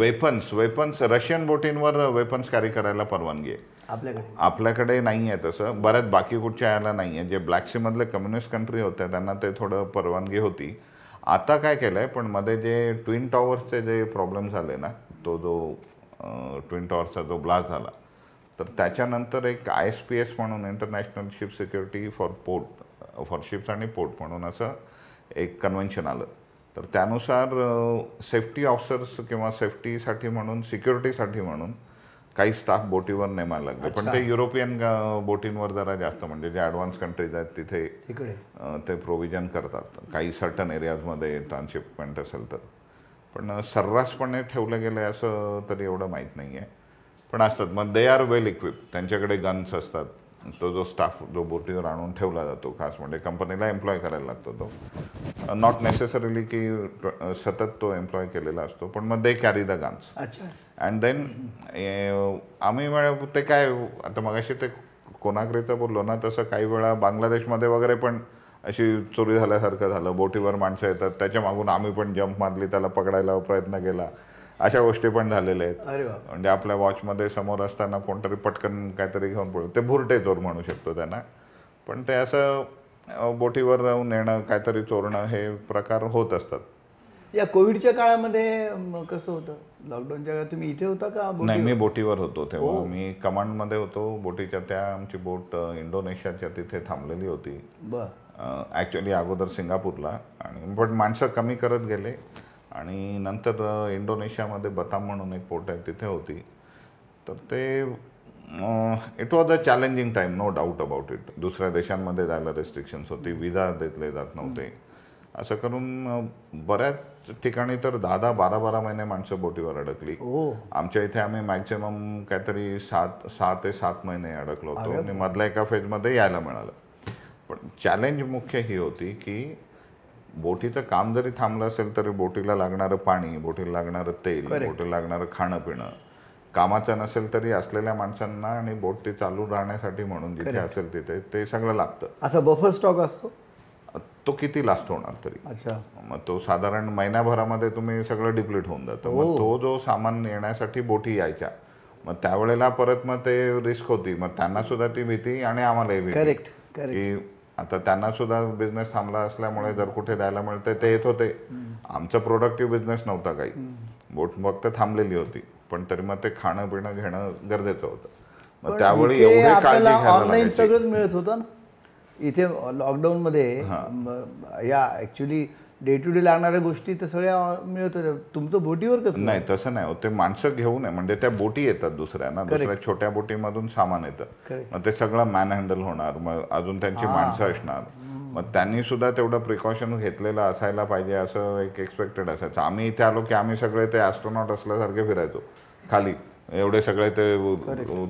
[0.00, 3.71] वेपन्स वेपन्स रशियन बोटींवर वेपन्स कॅरी करायला परवानगी आहे.
[3.88, 4.22] आपल्याकडे?
[4.38, 5.80] आपल्याकडे नाही आहे तसं.
[5.82, 7.28] बऱ्याच बाकी कुठच्या यायला नाही आहे.
[7.28, 10.74] जे ब्लॅक सीमधले कम्युनिस्ट कंट्री होत्या त्यांना ते थोडं परवानगी होती.
[11.26, 14.88] आता काय केलं आहे पण मध्ये जे ट्विन टॉवर्सचे जे प्रॉब्लेम झाले ना
[15.24, 15.74] तो जो
[16.68, 17.90] ट्विन टॉवरचा जो ब्लास्ट झाला
[18.58, 23.70] तर त्याच्यानंतर एक आय एस पी एस म्हणून international ship security for port for ships
[23.70, 24.72] आणि पोर्ट म्हणून असं
[25.36, 26.24] एक कन्व्हेन्शन आलं.
[26.76, 27.48] तर त्यानुसार
[28.22, 31.72] सेफ्टी ऑफिसर्स किंवा सेफ्टीसाठी म्हणून सिक्युरिटीसाठी म्हणून
[32.36, 33.90] काही स्टाफ बोटीवर नेमायला लागले.
[33.90, 34.78] पण ते युरोपियन
[35.26, 37.86] बोटींवर जरा जास्त म्हणजे जे ॲडव्हान्स कंट्रीज आहेत तिथे
[38.88, 39.98] ते प्रोव्हिजन करतात.
[40.12, 42.56] काही सर्टन एरियाजमध्ये ट्रान्सशिपमेंट असेल तर.
[43.36, 46.66] पण सर्रासपणे ठेवलं गेलं आहे असं तरी एवढं माहीत नाही आहे
[47.32, 47.66] पण असतात.
[47.66, 50.06] मग दे आर वेल इक्विप त्यांच्याकडे गन्स असतात.
[50.60, 54.70] तो जो स्टाफ जो बोटीवर आणून ठेवला जातो खास म्हणजे कंपनीला एम्प्लॉय करायला लागतो तो.
[55.54, 56.60] नॉट नेसेसरीली की
[57.44, 60.44] सतत तो एम्प्लॉय केलेला असतो पण मग दे कॅरी द गन्स अच्छा.
[60.86, 61.24] अँड देन
[62.60, 63.66] आम्ही वेळा ते काय
[64.04, 64.68] आता मगाशी ते
[65.20, 68.18] कोणाग्रेचं बोललो ना तसं काही वेळा बांगलादेशमध्ये वगैरे पण
[68.64, 68.84] अशी
[69.16, 70.16] चोरी झाल्यासारखं झालं.
[70.16, 74.06] बोटीवर माणसं येतात त्याच्या मागून आम्ही पण जंप मारली त्याला पकडायला प्रयत्न केला.
[74.62, 76.26] अशा गोष्टी पण झालेल्या आहेत.
[76.28, 80.94] म्हणजे आपल्या वॉचमध्ये समोर असताना कोणतरी पटकन काहीतरी घेऊन पडलं ते भुरटे चोर म्हणू शकतो
[80.94, 81.20] त्यांना.
[81.86, 82.62] पण ते असं
[83.38, 86.60] बोटीवर राहून नेणं काहीतरी चोरणं हे प्रकार होत असतात.
[87.34, 88.68] या कोविडच्या काळामध्ये
[89.10, 89.54] कसं होतं?
[89.88, 91.30] लॉकडाऊनच्या काळात तुम्ही इथे होता का?
[91.44, 92.84] नाही मी बोटीवर होतो तेव्हा.
[92.86, 94.16] मी कमांडमध्ये होतो.
[94.22, 97.58] बोटीच्या त्या आमची बोट इंडोनेशियाच्या तिथे थांबलेली होती.
[98.72, 100.18] ॲक्च्युली अगोदर सिंगापूरला.
[100.40, 102.12] आणि पण माणसं कमी करत गेले.
[102.72, 103.62] आणि नंतर
[103.92, 106.42] इंडोनेशियामध्ये बताम म्हणून एक पोर्ट आहे तिथे होती.
[107.28, 107.80] तर ते
[109.22, 113.70] it was a challenging time no doubt about it दुसऱ्या देशांमध्ये जायला रेस्ट्रिक्शन्स होती विजा
[113.72, 114.72] देतले जात नव्हते.
[115.34, 116.26] असं करून
[116.66, 120.12] बऱ्याच ठिकाणी तर दहा दहा बारा बारा महिने माणसं बोटीवर अडकली.
[120.20, 120.52] हो.
[120.72, 124.90] आमच्या इथे आम्ही मॅक्झिमम काहीतरी सात सहा ते सात महिने अडकलो होतो.
[124.92, 126.72] आणि मधल्या एका फेजमध्ये यायला मिळालं.
[127.48, 129.42] पण चॅलेंज मुख्य ही होती की
[130.34, 135.58] बोटीचं काम जरी थांबलं असेल तरी बोटीला लागणारं पाणी बोटीला लागणारं तेल बोटीला लागणारं खाणं
[135.58, 135.88] पिणं
[136.54, 141.46] कामाचं नसेल तरी असलेल्या माणसांना आणि बोट ती चालू राहण्यासाठी म्हणून जिथे असेल तिथे ते
[141.46, 142.06] सगळं लागतं.
[142.22, 143.32] असा बफर स्टॉक असतो?
[144.26, 145.38] तो किती लास्ट होणार तरी.
[145.46, 145.82] अच्छा.
[146.04, 149.10] मग तो साधारण महिन्याभरामध्ये तुम्ही सगळं डिप्लीट होऊन जातं.
[149.10, 151.48] मग तो जो सामान येण्यासाठी बोटी यायच्या
[152.04, 154.14] मग त्यावेळेला परत मग ते रिस्क होती.
[154.14, 156.18] मग त्यांना सुद्धा ती भीती आणि आम्हालाही भीती.
[156.18, 156.44] Correct.
[156.76, 161.28] की आता त्यांना सुद्धा बिझनेस थांबला असल्यामुळे जर कुठे द्यायला मिळते ते येत होते.
[161.88, 163.50] आमचं प्रोडक्टिव्ह बिझनेस नव्हता काही.
[164.14, 165.42] बोट फक्त थांबलेली होती.
[165.70, 168.08] पण तरी मग ते खाणं पिणं घेणं गरजेचं होतं.
[168.62, 171.44] मग त्यावेळी एवढी काळजी घ्यायला सगळंच मिळत होतं ना.
[172.20, 172.44] इथे
[172.78, 173.58] लॉकडाऊन मध्ये
[174.68, 175.46] या ऍक्च्युली
[175.84, 178.12] डे टू डे लागणाऱ्या गोष्टी तर सगळ्या मिळत होत्या.
[178.34, 179.24] तुमचं बोटीवर कसं?
[179.24, 179.94] नाही तसं नाही.
[180.02, 182.44] ते माणसं घेऊन म्हणजे त्या बोटी येतात दुसऱ्या ना.
[182.44, 184.24] दुसऱ्या छोट्या बोटीमधून सामान येतं.
[184.72, 186.18] मग ते सगळं मॅन हँडल होणार.
[186.18, 187.82] मग अजून त्यांची माणसं असणार.
[188.32, 192.60] मग त्यांनी सुद्धा तेवढं प्रिकॉशन घेतलेलं असायला पाहिजे असं एक एक्सपेक्टेड असायचं.
[192.60, 195.42] आम्ही इथे आलो की आम्ही सगळे ते ॲस्ट्रॉनॉट असल्यासारखे फिरायचो.
[195.90, 196.12] खाली.
[196.52, 197.36] एवढे सगळे ते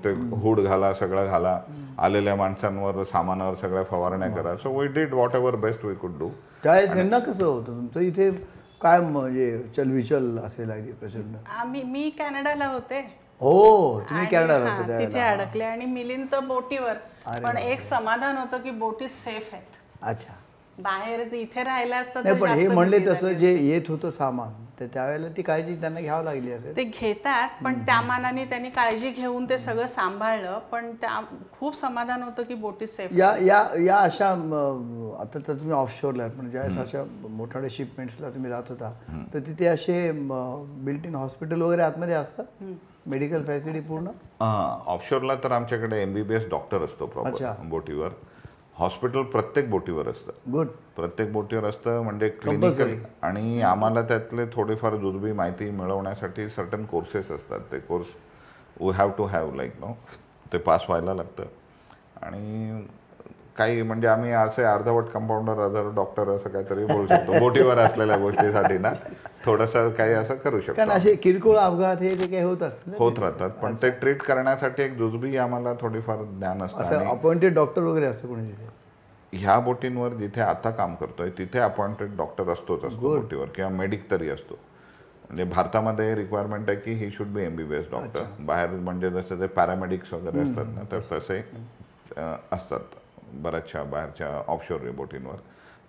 [0.05, 0.13] ते
[0.43, 1.61] हुड घाला सगळं घाला.
[1.99, 4.55] आलेल्या माणसांवर सामानावर सगळ्या फवारण्या करा.
[4.57, 6.29] So we did whatever best we could do
[6.63, 7.67] त्यावेळेस यांना कसं होतं?
[7.67, 8.31] तुमचं इथे
[8.83, 11.37] काय म्हणजे चलविचल असेल प्रचंड?
[11.59, 13.01] आम्ही मी कॅनडाला होते.
[13.41, 16.95] हो तुम्ही कॅनडाला होते तिथे अडकले आणि मिलिंद तर बोटीवर.
[17.45, 19.79] पण एक समाधान होतं की बोटी सेफ आहेत.
[20.03, 20.33] अच्छा.
[20.79, 24.53] बाहेर जे इथे राहिला असतं हे म्हणले तसं जे येत होतं सामान.
[24.83, 26.77] तर त्यावेळेला ती काळजी त्यांना घ्यावं लागली असेल.
[26.77, 30.59] ते घेतात पण त्या मानाने त्यांनी काळजी घेऊन ते सगळं सांभाळलं.
[30.73, 31.21] पण त्या
[31.53, 34.29] खूप समाधान होतं की बोटी सेफ या या या अशा
[35.21, 38.93] आता तर तुम्ही ऑफशोरला पण ज्यावेळेस अशा मोठ्या शिपमेंट्सला तुम्ही जात होता
[39.35, 42.63] तर तिथे असे बिल्ट इन हॉस्पिटल वगैरे आतमध्ये असतात?
[43.07, 44.09] मेडिकल फॅसिलिटी पूर्ण?
[44.87, 47.07] ऑफशोरला तर आमच्याकडे एमबीबीएस डॉक्टर असतो.
[47.63, 48.09] बोटीवर.
[48.83, 50.33] हॉस्पिटल प्रत्येक बोटीवर असतं.
[50.53, 50.67] गुड.
[50.97, 57.61] प्रत्येक बोटीवर असतं म्हणजे क्लिनिकल आणि आम्हाला त्यातले थोडीफार जुजबी माहिती मिळवण्यासाठी सर्टन कोर्सेस असतात.
[57.73, 58.07] ते course
[58.81, 59.93] we have to have like know
[60.53, 61.45] ते पास व्हायला लागतं.
[62.23, 62.83] आणि
[63.57, 67.39] काही म्हणजे आम्ही असे अर्धवट कंपाऊंडर अदर डॉक्टर असं काहीतरी बोलू शकतो.
[67.39, 68.93] बोटीवर असलेल्या गोष्टीसाठी ना
[69.45, 72.97] थोडंसं काही असं करू कारण शकतो असे किरकोळ अपघात हे ते काही होत असतील ना?
[72.99, 73.51] होत राहतात.
[73.63, 78.53] पण ते ट्रीट करण्यासाठी एक जुजबी आम्हाला थोडीफार ज्ञान असतं अपॉइंटेड डॉक्टर वगैरे असतं कोणी
[79.33, 84.29] ह्या बोटींवर जिथे आता काम करतोय तिथे अपॉइंटेड डॉक्टर असतोच असतो बोटीवर किंवा मेडिक तरी
[84.31, 84.59] असतो.
[85.25, 90.13] म्हणजे भारतामध्ये रिक्वायरमेंट आहे की he should be MBBS doctor बाहेर म्हणजे जसं ते पॅरामेडिक्स
[90.13, 91.39] वगैरे असतात ना तर तसे
[92.53, 92.99] असतात
[93.43, 95.37] बऱ्याचशा बाहेरच्या ऑफशोर बोटींवर.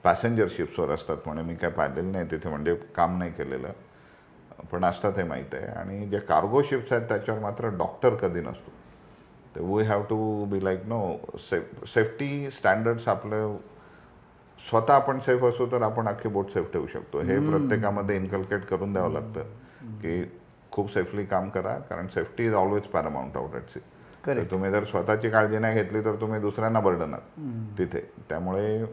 [0.04, 3.72] पॅसेंजर शिप्सवर असतात म्हणे मी काय पाहिलेलं नाही तिथे म्हणजे काम नाही केलेलं.
[4.72, 5.66] पण असतात हे माहीत आहे.
[5.80, 8.72] आणि जे कार्गो शिप्स आहेत त्याच्यावर मात्र डॉक्टर कधी नसतो.
[9.56, 11.00] तर we have to be like know
[11.40, 13.56] safe safety standards आपलं
[14.60, 17.20] स्वतः आपण सेफ असू तर आपण अख्खी बोट सेफ ठेवू शकतो.
[17.22, 20.24] हे प्रत्येकामध्ये इन्कल्केट करून द्यावं लागतं की
[20.72, 23.80] खूप सेफली काम करा कारण safety is always paramount out at sea
[24.26, 27.40] तर तुम्ही जर स्वतःची काळजी नाही घेतली तर तुम्ही दुसऱ्यांना बर्डनात
[27.78, 28.00] तिथे.
[28.30, 28.86] त्यामुळे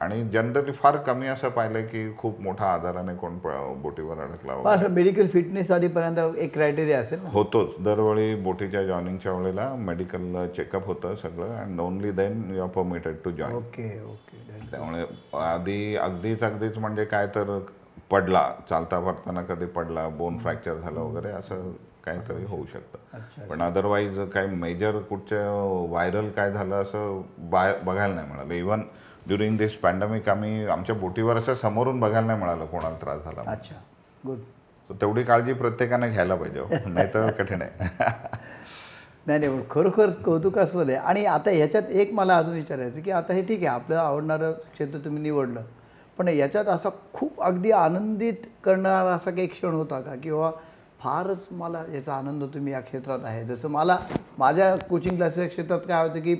[0.00, 3.38] आणि जनरली फार कमी असं पाहिलं की खूप मोठा आजाराने कोण
[3.82, 7.74] बोटीवर अडकला असं मेडिकल फिटनेस आधीपर्यंत एक क्रायटेरिया असेल होतोच.
[7.84, 13.30] दरवेळी बोटीच्या जॉईनिंगच्या वेळेला मेडिकल चेकअप होतं सगळं and only then you are permitted to
[13.30, 15.04] join okay okay त्यामुळे
[15.40, 17.58] आधी अगदीच अगदीच म्हणजे काय तर
[18.10, 21.70] पडला चालता फिरताना कधी पडला बोन फ्रॅक्चर झालं वगैरे असं
[22.04, 23.46] काहीतरी होऊ शकतं.
[23.48, 27.20] पण अदरवाईज काही मेजर कुठचं व्हायरल काय झालं असं
[27.50, 28.54] बाय बघायला नाही मिळालं.
[28.54, 28.82] इवन
[29.28, 33.74] ड्युरिंग दिस पॅन्डेमिक आम्ही आमच्या बोटीवर असं समोरून बघायला नाही मिळालं कोणाला त्रास झाला अच्छा
[34.24, 34.38] गुड
[34.90, 37.88] So तेवढी काळजी प्रत्येकाने घ्यायला पाहिजे नाही तर कठीण आहे.
[39.26, 40.98] नाही नाही खरोखर कौतुकास्पद आहे.
[40.98, 44.98] आणि आता ह्याच्यात एक मला अजून विचारायचं की आता हे ठीक आहे आपलं आवडणारं क्षेत्र
[44.98, 45.62] तुम्ही निवडलं.
[46.18, 50.14] पण याच्यात असा खूप अगदी आनंदित करणारा असा काही क्षण होता का?
[50.14, 50.50] किंवा
[51.00, 53.44] फारच मला याचा आनंद तुम्ही या क्षेत्रात आहे.
[53.44, 53.98] जसं मला
[54.38, 56.34] माझ्या कोचिंग क्लासच्या क्षेत्रात काय होतं की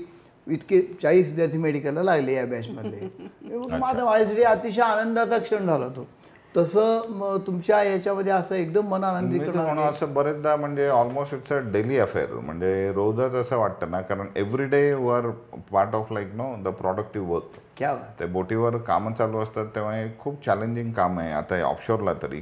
[0.49, 3.07] इतके चाळीस विद्यार्थी मेडिकलला लागले या बॅचमधले
[3.79, 6.07] माझा माझ्यासाठी अतिशय आनंदाचा क्षण झाला तो.
[6.55, 11.97] तसं मग तुमच्या याच्यामध्ये असं एकदम मन म्हणू असं बरेचदा म्हणजे almost it's a daily
[11.99, 15.29] affair म्हणजे रोजच असं वाटतं ना कारण every day were
[15.71, 20.07] part of like know the productive work क्या ते बोटीवर कामं चालू असतात तेव्हा हे
[20.19, 22.41] खूप चॅलेंजिंग काम आहे आता ऑफशोरला तरी.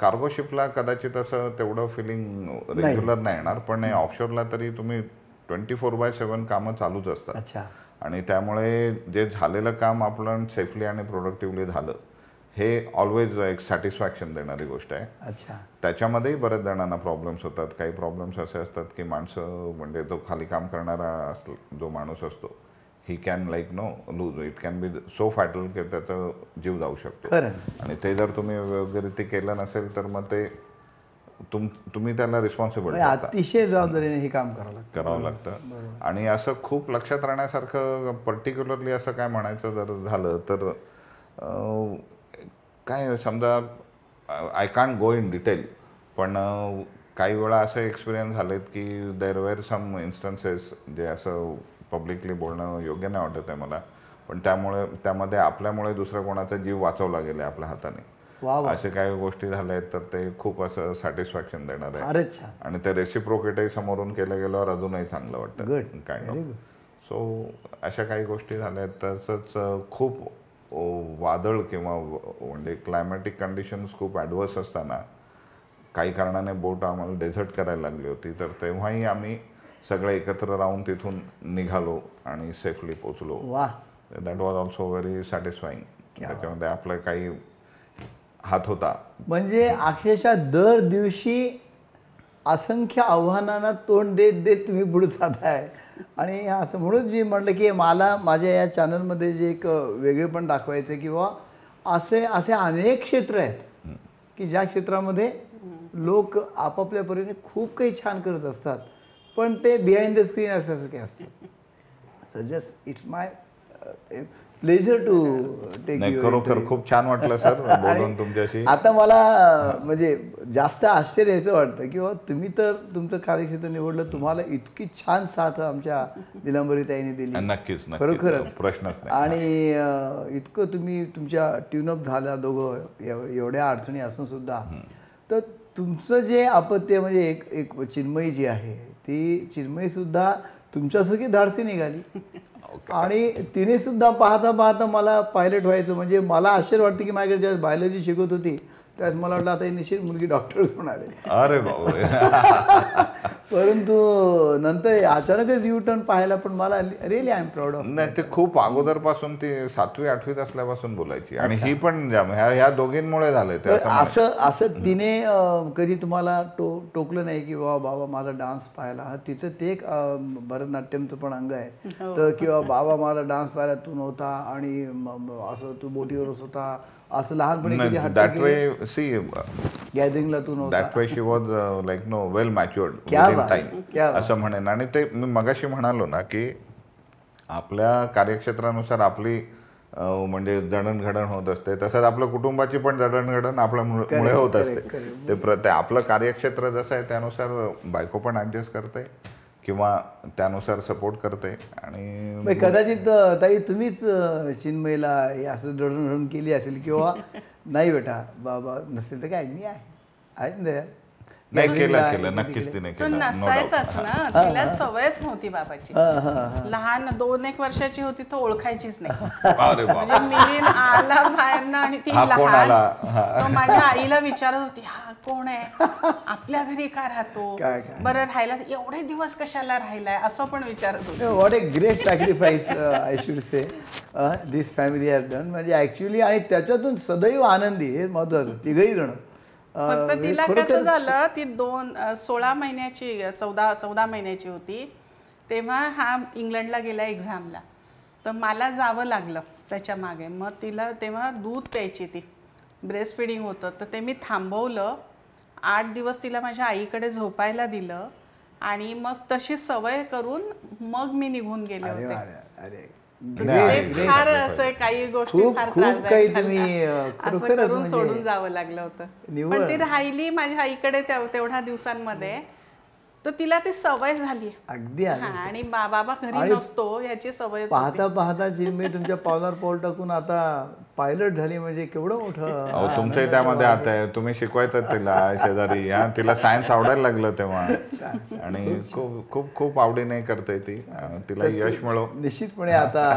[0.00, 5.00] कार्गो शिपला कदाचित असं तेवढं फिलिंग रेग्युलर नाही येणार पण ऑफशोरला तरी तुम्ही
[5.48, 7.36] ट्वेंटी फोर बाय सेवन कामं चालूच असतात.
[7.36, 7.62] अच्छा.
[8.02, 11.92] आणि त्यामुळे जे झालेलं काम आपण सेफली आणि प्रोडक्टिव्हली झालं
[12.56, 15.06] हे ऑलवेज एक सॅटिस्फॅक्शन देणारी गोष्ट आहे.
[15.22, 15.54] अच्छा.
[15.82, 17.66] त्याच्यामध्येही बऱ्याच जणांना प्रॉब्लेम्स होतात.
[17.78, 21.44] काही प्रॉब्लेम्स असे असतात की माणसं म्हणजे तो खाली काम करणारा अस
[21.80, 22.56] जो माणूस असतो
[23.06, 26.30] he can like know lose it can be so fatal की त्याचा
[26.62, 27.34] जीव जाऊ शकतो.
[27.34, 30.44] आणि ते जर तुम्ही योग्यरीती केलं नसेल तर मग ते
[31.52, 35.00] तुम तुम्ही त्याला रिस्पॉन्सिबल म्हणजे अतिशय जबाबदारीने हे काम करावं लागतं.
[35.00, 35.50] करावं लागतं.
[36.00, 40.70] आणि असं खूप लक्षात राहण्यासारखं पर्टिक्युलरली असं काय म्हणायचं जर झालं तर
[42.86, 43.58] काय समजा
[44.54, 45.64] I can't go in detail
[46.16, 46.34] पण
[47.16, 51.54] काही वेळा असं एक्सपिरियन्स झालेत की देर वेअर सम इन्स्टन्सेस जे असं
[51.92, 53.80] पब्लिकली बोलणं योग्य नाही वाटत आहे मला
[54.28, 58.02] पण त्यामुळे त्यामध्ये आपल्यामुळे दुसऱ्या कोणाचा जीव वाचवला गेला आपल्या हाताने.
[58.68, 62.04] असे काही गोष्टी झाल्या आहेत तर ते खूप असं सॅटिस्फॅक्शन देणार आहे.
[62.62, 65.38] आणि ते रेसिप्रोकेटही समोरून केलं गेल्यावर अजूनही चांगलं.
[65.38, 65.64] वाटतं.
[66.32, 66.52] Good.
[67.08, 67.18] सो
[67.82, 70.18] अशा काही गोष्टी झाल्या आहेत तसंच खूप
[71.22, 71.94] वादळ किंवा
[72.40, 74.98] म्हणजे क्लायमॅटिक कंडिशन्स खूप ॲडव्हर्स असताना
[75.94, 79.38] काही कारणाने बोट आम्हाला डेझर्ट करायला लागली होती तर तेव्हाही आम्ही
[79.88, 81.18] सगळे एकत्र राहून तिथून
[81.54, 83.38] निघालो आणि सेफली पोचलो.
[83.44, 83.68] वा.
[84.20, 85.80] That was also very satisfying
[86.18, 87.28] त्याच्यामध्ये आपलं काही
[88.48, 88.94] हात होता.
[89.28, 91.58] म्हणजे अक्षरशः दर दिवशी
[92.46, 95.68] असंख्य आव्हानांना तोंड देत देत तुम्ही पुढे जाताय.
[96.16, 101.00] आणि असं म्हणून मी म्हटलं की मला माझ्या या चॅनलमध्ये जे एक वेगळेपण दाखवायचं आहे
[101.00, 101.28] किंवा
[101.86, 103.58] असे असे अनेक क्षेत्र आहेत
[104.38, 105.30] की ज्या क्षेत्रामध्ये
[105.94, 108.78] लोक आपापल्या परीने खूप काही छान करत असतात.
[109.36, 111.46] पण ते बिहाइंड द स्क्रीन असल्यासारखे असतात.
[112.32, 113.30] So just it's my
[114.62, 115.16] pleasure to
[115.86, 118.64] take नाही खरोखर खूप छान वाटलं सर बोलून तुमच्याशी.
[118.64, 119.18] आता मला
[119.84, 120.16] म्हणजे
[120.54, 126.04] जास्त आश्चर्य याचं वाटतं किंवा तुम्ही तर तुमचं कार्यक्षेत्र निवडलं तुम्हाला इतकी छान साथ आमच्या
[126.84, 127.32] ताईने दिली.
[127.40, 128.54] नक्कीच खरोखरच.
[128.54, 129.68] प्रश्नच आणि
[130.36, 134.60] इतकं तुम्ही तुमच्या ट्यूनअप झाला दोघं एव- एवढ्या अडचणी असून सुद्धा.
[135.30, 135.40] तर
[135.76, 138.74] तुमचं जे अपत्य म्हणजे एक एक चिन्मयी जी आहे
[139.08, 140.32] ती चिन्मयी सुद्धा
[140.74, 142.20] तुमच्यासारखी धाडसी निघाली.
[142.92, 147.62] आणि तिने सुद्धा पाहता पाहता मला पायलट व्हायचं म्हणजे मला आश्चर्य वाटतं की माझ्याकडे ज्यावेळेस
[147.62, 148.56] बायोलॉजी शिकत होती
[148.98, 151.30] त्यावेळेस मला वाटलं आता ही निश्चित मुलगी डॉक्टरच होणार आहे.
[151.42, 151.58] अरे
[153.50, 153.94] परंतु
[154.60, 158.58] नंतर अचानकच यू टर्न पाहायला पण मला really I am proud of नाही ते खूप
[158.60, 161.36] अगोदरपासून ती सातवी आठवीत असल्यापासून बोलायची.
[161.38, 163.30] आणि ही पण ह्या दोघींमुळे
[163.64, 164.28] तर असं.
[164.48, 165.10] असं तिने
[165.76, 169.84] कधी तुम्हाला टो टोकलं नाही की बाबा बाबा माझा डान्स पाहायला हा तिचं ते एक
[170.48, 171.70] भरतनाट्यमचं पण अंग आहे.
[172.16, 174.84] तर किंवा बाबा मला डान्स पाहायला तू नव्हता आणि
[175.52, 176.76] असं तू बोटीवरच होता
[177.10, 177.76] असं लहानपणी
[179.94, 180.80] गॅदरिंगला तू नव्हता.
[180.80, 181.48] That way she was
[181.86, 182.94] like know well matured
[183.38, 183.98] बात.
[184.14, 186.50] असं म्हणेन आणि ते मी मगाशी म्हणालो ना की
[187.48, 189.40] आपल्या कार्यक्षेत्रानुसार आपली
[189.96, 194.80] म्हणजे जडणघडण होत असते तसंच आपल्या कुटुंबाची पण जडणघडण आपल्या मुळे मुळे होत असते.
[195.28, 197.48] ते प्र ते आपलं कार्यक्षेत्र जसं आहे त्यानुसार
[197.84, 199.02] बायको पण ऍडजस्ट करते
[199.64, 199.96] किंवा
[200.36, 201.48] त्यानुसार सपोर्ट करते
[201.82, 203.08] आणि कदाचित
[203.40, 203.98] ताई तुम्हीच
[204.62, 205.14] चिन्मयला
[205.52, 207.12] असं दडण केली असेल किंवा
[207.66, 209.80] नाही बेटा बाबा नसेल तर काय मी आहे
[210.36, 210.80] आहे.
[211.52, 212.34] नाही केलं केलं.
[212.34, 212.66] नक्कीच.
[212.72, 213.16] तिने तो केलं.
[213.16, 213.34] no doubt.
[213.34, 214.28] नसायचाच ना.
[214.34, 215.92] तिला सवयच नव्हती बाबाची.
[216.70, 219.28] लहान दोन एक वर्षाची होती तर ओळखायचीच नाही.
[219.44, 220.06] अरे बाप.
[220.06, 222.70] म्हणजे मिलिंद आला बाहेरनं आणि ती हा कोण लहान.
[222.70, 223.42] आला?
[223.42, 225.86] तो माझ्या आईला विचारत होती हा कोण आहे?
[226.26, 227.54] आपल्या घरी का राहतो?
[227.56, 227.96] काय, काय?
[228.02, 230.18] बरं राहिला एवढे दिवस कशाला राहिलाय?
[230.24, 231.24] असं पण विचारत होती.
[231.24, 233.62] What a great sacrifice I should say
[234.50, 238.56] this family has done म्हणजे ॲक्च्युली आणि त्याच्यातून सदैव आनंदी हे महत्वाचं.
[238.64, 239.10] तिघही जण.
[239.78, 244.92] फक्त म्हणजे तिला कसं झालं ती दोन सोळा महिन्याची चौदा चौदा महिन्याची होती.
[245.50, 247.60] तेव्हा हा इंग्लंडला गेला एक्झामला.
[248.24, 250.28] तर मला जावं लागलं त्याच्यामागे.
[250.28, 252.20] मग तिला तेव्हा दूध प्यायची ती.
[252.82, 253.70] ब्रेस्ट फिडिंग होतं.
[253.80, 254.96] तर ते मी थांबवलं.
[255.62, 258.08] आठ दिवस तिला माझ्या आईकडे झोपायला दिलं.
[258.60, 260.42] आणि मग तशी सवय करून
[260.80, 262.88] मग मी निघून गेले अरे होते.
[263.22, 264.28] Great फार.
[264.28, 266.36] असं काही गोष्टी फार त्रासदायक
[267.56, 269.04] करून म्हणजे सोडून जावं लागलं होतं.
[269.50, 272.40] पण ती राहिली माझ्या आईकडे तेव- तेवढ्या दिवसांमध्ये.
[273.24, 274.50] तर तिला ती सवय झाली.
[274.68, 280.10] अगदी हा, आणि बाबा घरी नसतो याची सवय पाहता पाहता चिन्मय तुमच्या पावलावर पाऊल टाकून
[280.10, 282.64] आता पायलट झाली म्हणजे केवढं मोठं?
[282.72, 284.06] अहो तुमचंही त्यामध्ये हात आहे.
[284.06, 285.90] तुम्ही शिकवायचं तिला शेजारी.
[285.90, 287.66] हा तिला सायन्स आवडायला लागलं तेव्हा.
[288.42, 290.76] आणि खूप खूप खूप आवडीने करते ती.
[291.28, 292.06] तिला यश मिळो.
[292.14, 293.08] निश्चितपणे आता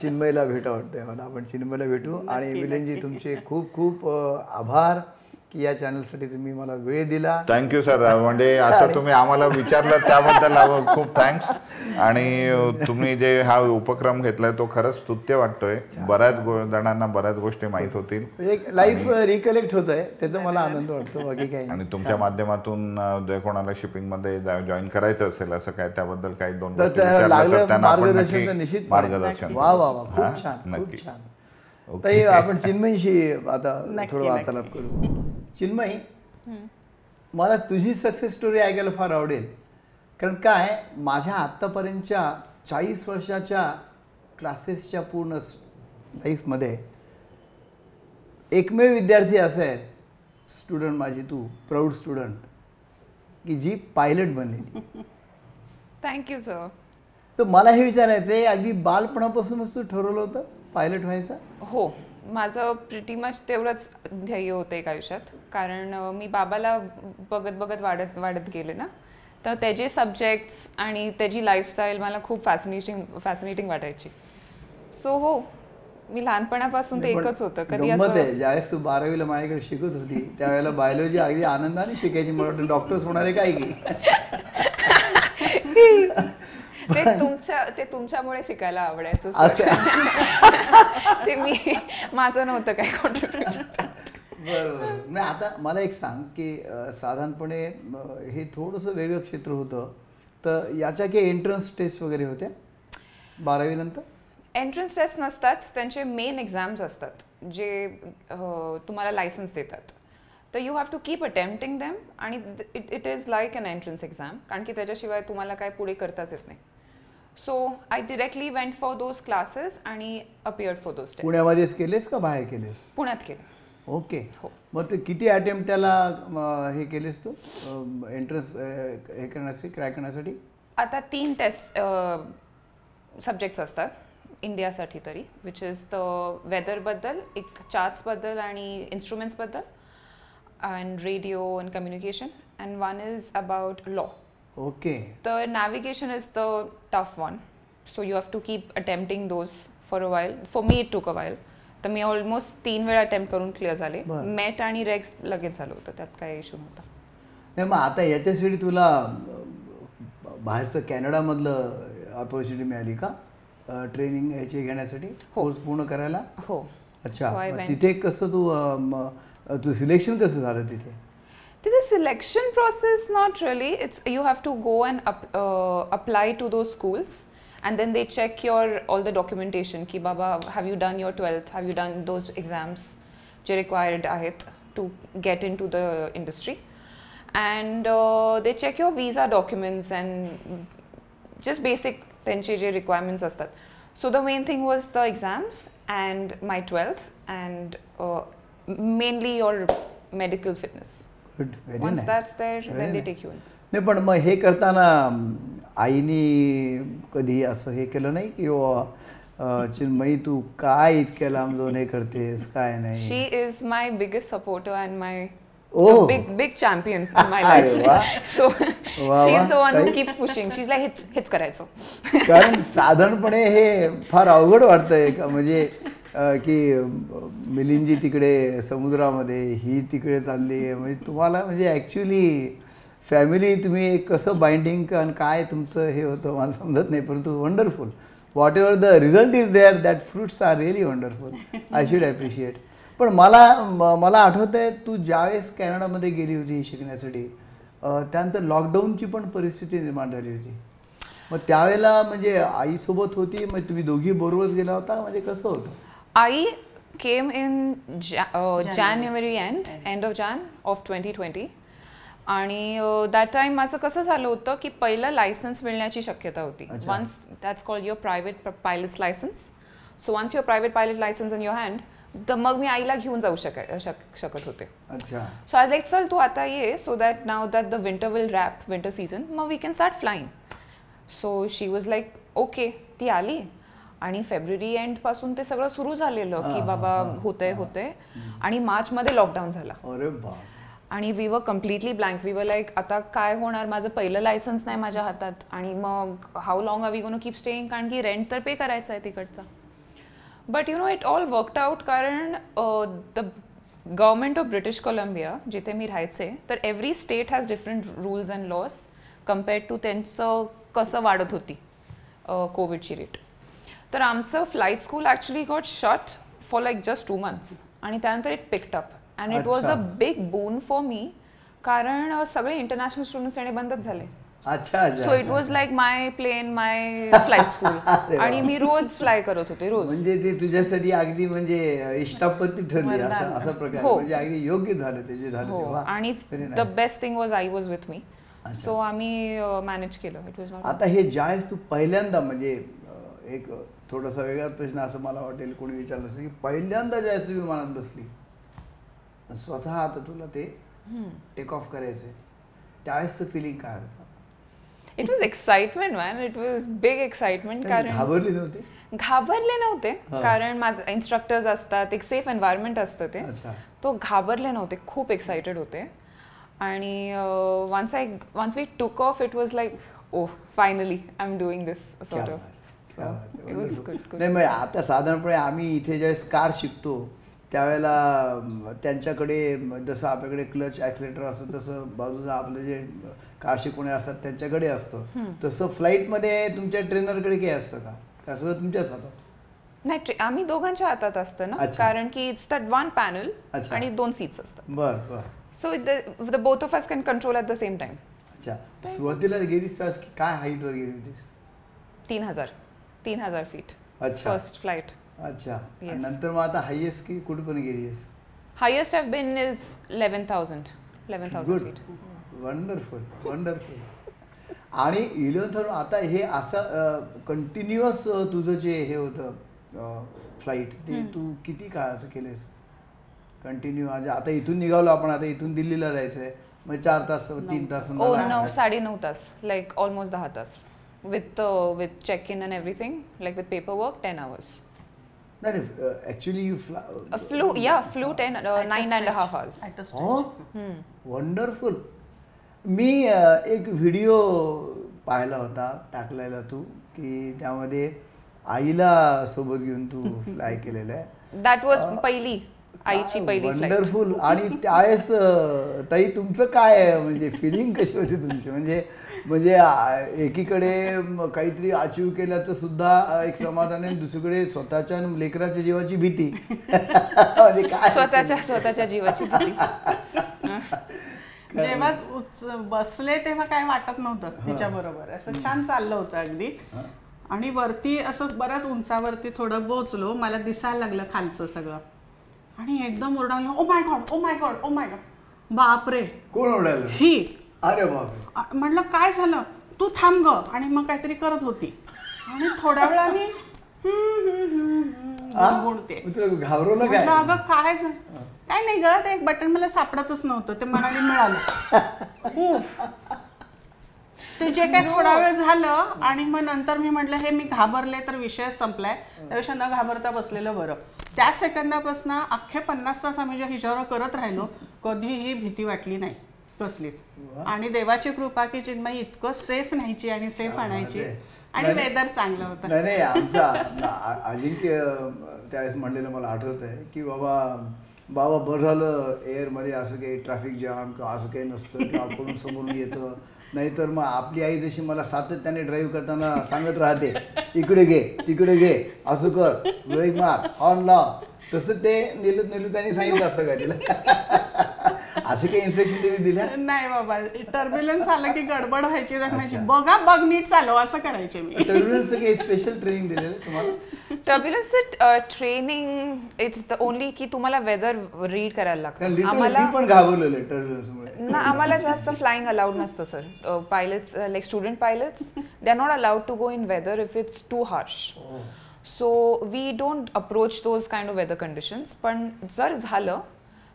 [0.00, 1.22] चिन्मयला भेटा वाटतंय मला.
[1.22, 2.18] आपण चिन्मयला भेटू.
[2.28, 4.08] आणि मिलिंदजी तुमचे खूप खूप
[4.50, 4.98] आभार.
[5.52, 7.36] की या चॅनलसाठी तुम्ही मला वेळ दिला.
[7.48, 11.50] थँक्यू सर म्हणजे असं तुम्ही आम्हाला विचारलं त्याबद्दल खूप थँक्स
[11.98, 15.76] आणि तुम्ही जे हा उपक्रम घेतलाय तो खरंच स्तुत्य वाटतोय.
[16.08, 16.34] बऱ्याच
[16.70, 18.24] जणांना बऱ्याच गोष्टी माहीत होतील.
[18.38, 21.68] म्हणजे एक लाईफ रिकलेक्ट होत आहे त्याचा मला आनंद वाटतो बाकी काही.
[21.68, 22.94] आणि तुमच्या माध्यमातून
[23.28, 29.90] जे कोणाला शिपिंगमध्ये जॉईन करायचं असेल असं काय त्याबद्दल काही दोन त्यांना मार्गदर्शन वा वा
[29.90, 30.04] वा?
[30.04, 31.20] खूप छान.
[31.88, 33.74] ताई आपण चिन्मयीशी आता
[34.10, 34.24] थोडं.
[34.24, 34.88] वार्तालाप करू.
[35.58, 35.98] चिन्मयी
[37.34, 39.46] मला तुझी सक्सेस स्टोरी ऐकायला फार आवडेल.
[40.20, 40.82] कारण काय?
[40.96, 42.34] माझ्या आत्तापर्यंतच्या
[42.66, 43.72] चाळीस वर्षाच्या
[44.38, 45.32] क्लासेसच्या पूर्ण
[46.14, 46.76] लाईफमध्ये
[48.52, 52.36] एकमेव विद्यार्थी असे आहेत स्टुडंट माझी तू प्राऊड स्टुडंट
[53.46, 54.80] की जी पायलट बनलेली.
[56.02, 56.66] थँक्यू सर
[57.38, 60.58] तर मला हे विचारायचं आहे अगदी बालपणापासूनच तू ठरवलं होतंस?
[60.74, 61.34] पायलट व्हायचं?
[61.60, 61.90] हो.
[62.32, 65.20] माझं प्रिटी मच तेवढंच ध्येय होतं एक आयुष्यात.
[65.52, 66.78] कारण मी बाबाला
[67.30, 68.86] बघत बघत वाढत वाढत गेले ना.
[69.44, 74.08] तर त्याचे सब्जेक्ट्स आणि त्याची लाईफस्टाईल मला खूप फॅसिनेटिंग फॅसिनेटिंग वाटायची.
[75.02, 75.40] सो हो.
[76.10, 77.64] मी लहानपणापासून ते एकच होतं.
[77.64, 82.30] कधी आहे असं ज्यावेळेस तू बारावीला माझ्याकडे शिकत होती त्यावेळेला बायोलॉजी अगदी आनंदाने शिकायची.
[82.30, 83.72] मला वाटतं डॉक्टर्स होणारे काय की?
[86.88, 89.30] ते तुमच्या ते तुमच्यामुळे शिकायला आवडायचं
[91.26, 91.52] ते मी
[92.12, 93.62] माझं नव्हतं काय कॉन्ट्रीब्युशन
[94.40, 94.86] बरोबर.
[95.06, 96.56] नाही आता मला एक सांग की
[97.00, 97.64] साधारणपणे
[98.32, 99.92] हे थोडंसं वेगळं क्षेत्र होतं.
[100.44, 102.48] तर याच्या काही एंट्रन्स टेस्ट वगैरे होत्या?
[103.38, 104.00] बारावीनंतर
[104.54, 107.88] एंट्रन्स टेस्ट नसतात त्यांचे मेन एक्झाम्स असतात जे
[108.88, 109.92] तुम्हाला लायसन्स देतात.
[110.54, 112.38] तर you have to keep attempting them आणि
[112.74, 116.46] it it is like an entrance exam कारण की त्याच्याशिवाय तुम्हाला काय पुढे करताच येत
[116.46, 116.58] नाही.
[117.44, 117.54] So
[117.92, 122.84] I directly went for those classes आणि अपिअर्ड फॉर दोज पुण्यामध्येच केलेस का बाहेर केलेस?
[122.96, 123.42] पुण्यात केले.
[123.88, 124.50] ओके हो.
[124.74, 125.92] मग ते किती अटेम्प्ट त्याला
[126.74, 127.30] हे केलेस तू?
[128.08, 130.32] एंट्रन्स हे करण्यासाठी क्रॅक करण्यासाठी?
[130.78, 131.78] आता तीन टेस्ट
[133.24, 133.88] सब्जेक्ट्स असतात
[134.42, 135.96] इंडियासाठी तरी विच इज द
[136.44, 139.60] वेदरबद्दल एक चार्ट्सबद्दल आणि इन्स्ट्रुमेंट्सबद्दल
[140.68, 142.26] and radio and communication
[142.58, 144.06] and one is about law
[144.66, 146.40] okay तर navigation is the
[146.92, 147.36] tough one
[147.94, 149.50] so you have to keep attempting those
[149.90, 151.36] for a while for me it took a while
[151.84, 154.02] तर मी almost तीन वेळा attempt करून clear झाले.
[154.06, 155.92] मेट आणि racks लगेच झालं होतं.
[155.96, 156.82] त्यात काय इश्यू नव्हता.
[157.56, 158.88] नाही मग आता याच्यासाठी तुला
[160.44, 163.08] बाहेरचं कॅनडामधलं ऑपॉर्च्युनिटी मिळाली का?
[163.94, 165.06] ट्रेनिंग याची घेण्यासाठी?
[165.06, 165.42] हो.
[165.42, 166.20] कोर्स पूर्ण करायला?
[166.48, 166.60] हो.
[167.04, 167.30] अच्छा.
[167.68, 170.94] तिथे कसं तू तू सिलेक्शन कसं झालं तिथे?
[171.61, 173.75] This is selection process, not really.
[173.75, 177.27] It's you have to go and up, uh, apply to those schools,
[177.63, 179.85] and then they check your all the documentation.
[179.85, 181.49] Ki Baba, have you done your twelfth?
[181.49, 182.97] Have you done those exams?
[183.45, 184.43] जे required आहेत
[184.75, 184.89] to
[185.21, 186.57] get into the industry,
[187.33, 190.67] and uh, they check your visa documents and
[191.41, 193.47] just basic त्यांचे जे requirements असतात.
[193.95, 198.21] So the main thing was the exams and my twelfth and uh,
[198.67, 199.67] mainly your
[200.11, 201.06] medical fitness.
[203.72, 204.86] नाही पण मग हे करताना
[205.76, 206.78] आईने
[207.14, 208.46] कधी असं हे केलं नाही की
[209.74, 212.46] चिन्मयी तू काय इतक्या लांब जाऊन हे करतेस?
[212.46, 212.96] काय नाही?
[212.98, 215.26] She is my biggest supporter and my
[216.06, 218.48] big big champion my life so
[221.14, 221.64] हेच करायचं.
[222.26, 225.68] कारण साधारणपणे हे फार अवघड वाटत म्हणजे
[226.14, 230.74] की मिलिंजी मिलिंदजी तिकडे समुद्रामध्ये ही तिकडे चालली आहे.
[230.74, 232.56] म्हणजे तुम्हाला म्हणजे ॲक्च्युली
[233.08, 237.88] फॅमिली तुम्ही एक कसं बाइंडिंग आणि काय तुमचं हे होतं मला समजत नाही परंतु wonderful
[238.58, 242.54] whatever the result is there that fruits are really wonderful I should appreciate
[243.00, 247.22] पण मला मला आठवत आहे तू ज्यावेळेस कॅनडामध्ये गेली होती शिकण्यासाठी
[247.82, 250.56] त्यानंतर लॉकडाऊनची पण परिस्थिती निर्माण झाली होती.
[251.30, 255.70] मग त्यावेळेला म्हणजे आईसोबत होती मग तुम्ही दोघी बरोबरच गेला होता म्हणजे कसं होतं?
[256.18, 256.54] I
[256.98, 257.52] came in
[258.02, 259.36] ja- uh, January.
[259.36, 260.04] End, end.
[260.04, 261.46] of Jan of 2020.
[262.26, 262.78] आणि
[263.12, 266.66] दॅट टाइम माझं कसं झालं होतं की पहिलं लायसन्स मिळण्याची शक्यता होती.
[266.86, 267.10] Once
[267.42, 269.44] that's called your private pilot's licence
[270.06, 271.80] so once your private pilot licence in your hand
[272.28, 274.68] तर मग मी आईला घेऊन जाऊ शक शक शकत होते.
[274.90, 275.24] अच्छा.
[275.50, 278.70] सो आज लाईक चल तू आता ये so that now that the winter will wrap
[278.70, 280.26] winter season मग we can start flying
[281.20, 283.40] so she was like okay ती आली.
[284.02, 286.90] आणि फेब्रुवारी एंडपासून ते सगळं सुरू झालेलं की बाबा
[287.22, 287.90] होतंय होतंय.
[288.42, 289.74] आणि मार्चमध्ये लॉकडाऊन झाला.
[290.90, 293.66] आणि we were completely blank we were like आता काय होणार?
[293.66, 295.32] माझं पहिलं लायसन्स नाही माझ्या हातात.
[295.50, 298.92] आणि मग how long are we gonna keep staying कारण की रेंट तर पे करायचं
[298.92, 299.42] आहे तिकडचा.
[300.48, 302.34] But you know it all worked out कारण
[303.16, 303.28] the
[303.98, 308.84] government of British Columbia जिथे मी राहायचे तर every state has different rules and laws
[309.26, 310.44] compared to त्यांचं
[310.74, 311.58] कसं वाढत होती
[312.54, 313.16] कोविडची रेट
[313.92, 316.10] तर आमचं flight school actually got shut
[316.50, 319.74] for like just two months आणि त्यानंतर it picked up and it was a.
[319.98, 321.10] Big boon for me
[321.64, 324.04] कारण सगळे इंटरनॅशनल स्टुडंट्स येणे बंदच झाले.
[324.46, 329.20] अच्छा अच्छा so it was like my plane my flight school आणि मी रोज फ्लाय
[329.22, 329.86] करत होते रोज.
[329.86, 333.00] म्हणजे ते तुझ्यासाठी अगदी म्हणजे इष्टापत्ती ठरली.
[333.00, 333.82] असा प्रकार.
[333.82, 333.94] हो.
[333.94, 335.72] म्हणजे अगदी योग्य झालं ते जे झालं हो.
[335.74, 336.60] आणि the.
[336.76, 338.00] Best thing was I was with me
[338.56, 340.20] so आम्ही मॅनेज केलं.
[340.28, 342.54] इट वॉज आता हे ज्यावेळेस तू पहिल्यांदा म्हणजे
[343.34, 343.46] एक
[343.90, 349.72] थोडासा वेगळाच प्रश्न असं मला वाटेल कोणी विचारलं असेल की पहिल्यांदा तू विमानात बसली स्वतः
[349.72, 350.44] आता तुला ते
[351.36, 352.12] टेक ऑफ करायचे
[352.84, 354.04] त्यावेळेसचं फिलिंग काय होतं?
[354.98, 359.92] It was excitement man it was big excitement कारण घाबरली नव्हतीस घाबरले नव्हते.
[360.10, 363.22] कारण माझं इन्स्ट्रक्टर्स असतात एक सेफ एन्व्हायरमेंट असतं ते.
[363.82, 365.86] तो घाबरले नव्हते खूप एक्साइटेड होते.
[366.60, 367.12] आणि
[367.70, 369.78] once I once we took off it was like
[370.12, 370.24] oh
[370.56, 372.40] finally I am doing this sort of
[372.98, 376.98] good नाही मग आता साधारणपणे आम्ही इथे ज्यावेळेस कार शिकतो
[377.52, 382.76] त्यावेळेला त्यांच्याकडे जसं आपल्याकडे क्लच ॲक्सिलेटर असतं तसं बाजूला आपलं जे
[383.42, 385.04] कार शिकवणे असतात त्यांच्याकडे असतं.
[385.44, 387.94] तसं फ्लाईटमध्ये तुमच्या ट्रेनरकडे काही असतं का?
[388.26, 389.10] का सगळं तुमच्याच हातात?
[389.84, 391.66] नाही आम्ही दोघांच्या हातात असतं ना.
[391.78, 393.30] कारण की इट्स दॅट वन पॅनल.
[393.72, 394.70] आणि दोन सीट्स असतात.
[394.70, 395.20] बर बर.
[395.54, 395.74] So
[396.30, 397.94] the both of us can control at the same time
[398.32, 398.54] अच्छा.
[398.86, 401.24] सुरुवातीला गेलीस की काय हाईटवर गेली होतीस?
[402.10, 402.48] तीन हजार.
[403.08, 404.30] तीन हजार फीट अच्छा.
[404.30, 404.90] फर्स्ट फ्लाईट
[405.24, 405.58] अच्छा.
[405.82, 406.00] Yes.
[406.02, 408.06] नंतर मग आता हायेस्ट की कुठपर्यंत गेलीस
[408.60, 410.64] highest have been is eleven thousand
[411.08, 411.78] eleven thousand feet
[412.42, 413.76] wonderful wonderful
[414.82, 420.04] आणि इलेवन थाउजंड आता हे असं कंटिन्युअस तुझं जे हे होतं
[420.42, 422.46] फ्लाईट ते तू किती काळाचं केलेस
[423.44, 426.30] कंटिन्यू आता इथून निघालो आपण आता इथून दिल्लीला जायचंय.
[426.66, 429.20] मग चार तास तीन तास ओ मला- नऊ साडे नऊ तास.
[429.42, 430.54] लाईक ऑलमोस्ट दहा तास.
[431.04, 431.40] With
[431.78, 433.44] with check in and everything like with
[433.74, 434.58] paperwork ten hours
[435.42, 435.60] नाही
[436.10, 436.56] actually you
[437.18, 438.36] flew yeah flew ten
[438.68, 440.02] nine and half hours At a stretch.
[440.02, 441.74] हो वंडरफुल
[442.64, 444.16] मी अ, एक व्हिडिओ
[445.06, 446.60] पाहिला होता टाकलेला तू
[446.96, 447.90] की त्यामध्ये
[448.46, 448.92] आईला
[449.26, 451.40] सोबत घेऊन तू फ्लाय केलेलं आहे.
[451.42, 452.38] दॅट वॉज पहिली
[452.86, 455.08] आईची पहिली वंडरफुल आणि त्यावेळेस
[455.90, 457.00] ताई तुमचं काय आहे?
[457.00, 458.50] म्हणजे फिलिंग कशी होती तुमची?
[458.50, 458.82] म्हणजे
[459.28, 459.54] म्हणजे
[460.24, 460.72] एकीकडे
[461.34, 463.92] काहीतरी अचीव केल्याचं सुद्धा अ, एक समाधान आहे.
[463.92, 466.30] आणि दुसरीकडे स्वतःच्या लेकराच्या जीवाची भीती.
[466.70, 469.50] म्हणजे काय स्वतःच्या स्वतःच्या जीवाची भीती.
[471.54, 471.90] जेव्हा
[472.70, 476.50] बसले तेव्हा काय वाटत नव्हतं तिच्या बरोबर असं छान चाललं होतं अगदी.
[477.30, 481.78] आणि वरती असं बऱ्याच उंचावरती थोडं बोचलो मला दिसायला लागलं खालचं सगळं.
[482.58, 486.02] आणि एकदम ओरडावलं ओ my god oh my god oh my god बापरे.
[486.32, 487.24] कोण ओढायला ही.
[487.62, 487.82] अरे
[488.36, 489.42] आ- म्हणलं काय झालं?
[489.80, 490.32] तू थांब ग.
[490.52, 491.82] आणि मग काहीतरी करत होती.
[492.32, 495.50] आणि थोड्या वेळाने हम्म, हम्म, हम्म, हम्म, आ?
[495.50, 496.02] गुणगुणते.
[496.06, 497.04] मग तुला घाबरवलं काय?
[497.04, 497.94] म्हटलं अगं काय झालं?
[498.48, 501.34] काय नाही ग ते एक बटन मला सापडतच नव्हतं ते मनाने मिळालं.
[502.54, 502.82] उफ.
[504.40, 508.16] ते जे काय थोडा वेळ झालं आणि मग नंतर मी म्हटलं हे मी घाबरले तर
[508.16, 508.94] विषय संपलाय.
[509.18, 510.74] त्यापेक्षा न घाबरता बसलेलं बरं.
[511.16, 514.46] त्या सेकंदापासून अख्खे पन्नास तास आम्ही ज्या हिच्यावर करत राहिलो
[514.84, 516.14] कधीही भीती वाटली नाही.
[516.60, 517.00] कसलीच
[517.46, 521.02] आणि देवाची कृपा की चिन्मयी इतकं सेफ न्यायची आणि सेफ आणायची.
[521.54, 522.68] आणि नाही, वेदर चांगलं होतं.
[522.68, 523.46] नाही नाही आमचा
[524.24, 524.78] अजिंक्य
[525.50, 527.34] त्यावेळेस म्हणलेलं मला आठवत आहे की बाबा
[528.10, 532.76] बाबा बरं झालं एअरमध्ये असं काही ट्रॅफिक जाम किंवा असं काही नसतं किंवा कोण समोरून
[532.76, 533.12] येतं.
[533.54, 537.12] नाहीतर मग आपली आई जशी मला सातत्याने ड्राईव्ह करताना सांगत राहते
[537.54, 538.72] इकडे घे तिकडे घे
[539.06, 539.54] असं कर
[539.88, 541.12] ब्रेक मार हॉर्न लाव.
[541.54, 543.74] तसं ते निलू निलू त्यांनी सांगितलं असतं का तिला?
[545.16, 546.46] असे काही इन्स्ट्रक्शन तुम्ही दिल्या?
[546.56, 547.18] नाही बाबा
[547.52, 551.54] टर्ब्युलन्स आलं की गडबड व्हायची तर म्हणायची बघा बघ नीट चालव असं करायचे मी.
[551.54, 554.16] टर्ब्युलन्सचं काही स्पेशल ट्रेनिंग दिलेलं तुम्हाला?
[554.26, 554.70] Turbulence
[555.36, 559.26] training it's the only की तुम्हाला वेदर रीड करायला लागतं.
[559.28, 564.78] आम्हाला पण घाबरलेलो आहे टर्ब्युलन्समुळे ना आम्हाला जास्त फ्लाइंग अलाउड नसतं sir pilots like student
[564.78, 567.96] pilots they are not allowed to go in weather if it's too harsh
[568.88, 569.08] so
[569.50, 573.20] we don't approach those kind of weather conditions पण जर झालं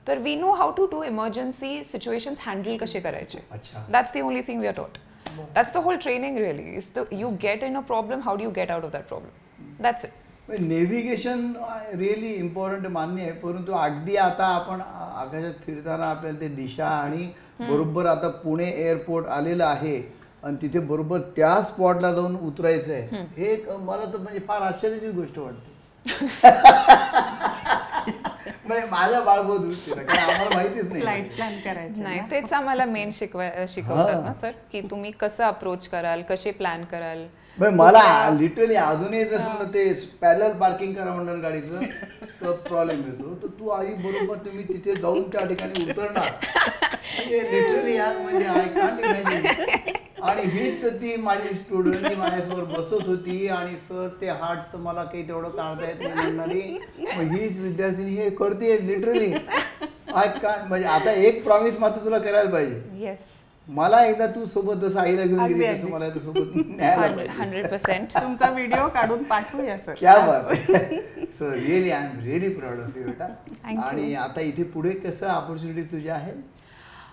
[0.08, 3.40] तर we know how to do emergency situations handle कसे करायचे.
[3.52, 3.86] अच्छा.
[3.92, 4.98] That's the only thing we are taught
[5.56, 8.52] that's the whole training really is the you get in a problem how do you
[8.52, 10.12] get out of that problem that's it
[10.50, 11.54] navigation
[11.96, 17.28] really important मान्य आहे परंतु अगदी आता आपण आकाशात फिरताना आपल्याला ते दिशा आणि
[17.60, 20.02] बरोबर आता पुणे एअरपोर्ट आलेलं आहे
[20.44, 25.12] आणि तिथे बरोबर त्या स्पॉटला जाऊन उतरायचं आहे हे एक मला तर म्हणजे फार आश्चर्याची
[25.12, 25.72] गोष्ट वाटते.
[28.66, 31.22] म्हणजे माझ्या बाळगो आम्हाला माहितीच नाही.
[31.30, 36.22] प्लॅन करायची नाही तेच आम्हाला मेन शिकवाय शिकवतात ना सर की तुम्ही कसं अप्रोच कराल
[36.30, 37.26] कसे प्लॅन कराल?
[37.58, 39.92] म्हणजे मला लिटरली अजूनही जर समजा ते
[40.22, 41.82] पॅरल पार्किंग करा म्हणलं गाडीचं
[42.42, 43.34] तर प्रॉब्लेम येतो.
[43.44, 46.30] तर तू आई बरोबर तुम्ही तिथे जाऊन त्या ठिकाणी उतरणार.
[47.16, 49.92] म्हणजे लिटरली यार म्हणजे आय कांट इमॅजिन
[50.24, 55.50] आणि हीच ती माझी स्टुडंट माझ्यासमोर बसत होती आणि सर ते हार्टचं मला काही तेवढं
[55.50, 56.60] काढता येत नाही म्हणणारी.
[57.34, 59.34] हीच विद्यार्थिनी हे करते लिटरली
[60.14, 60.28] आय
[60.68, 62.82] म्हणजे आता एक प्रॉमिस मात्र तुला करायला पाहिजे.
[63.06, 63.22] Yes,
[63.68, 65.68] मला एकदा तू सोबत जसं आईला घेऊन गेली.
[65.68, 66.58] तसं मला सोबत.
[68.16, 70.54] तुमचा व्हिडिओ काढून पाठवूया सर क्या बात
[71.38, 73.28] so really I am really proud of you बेटा.
[73.86, 76.36] आणि आता इथे पुढे कसं ऑपॉर्च्युनिटी तुझ्या आहेत?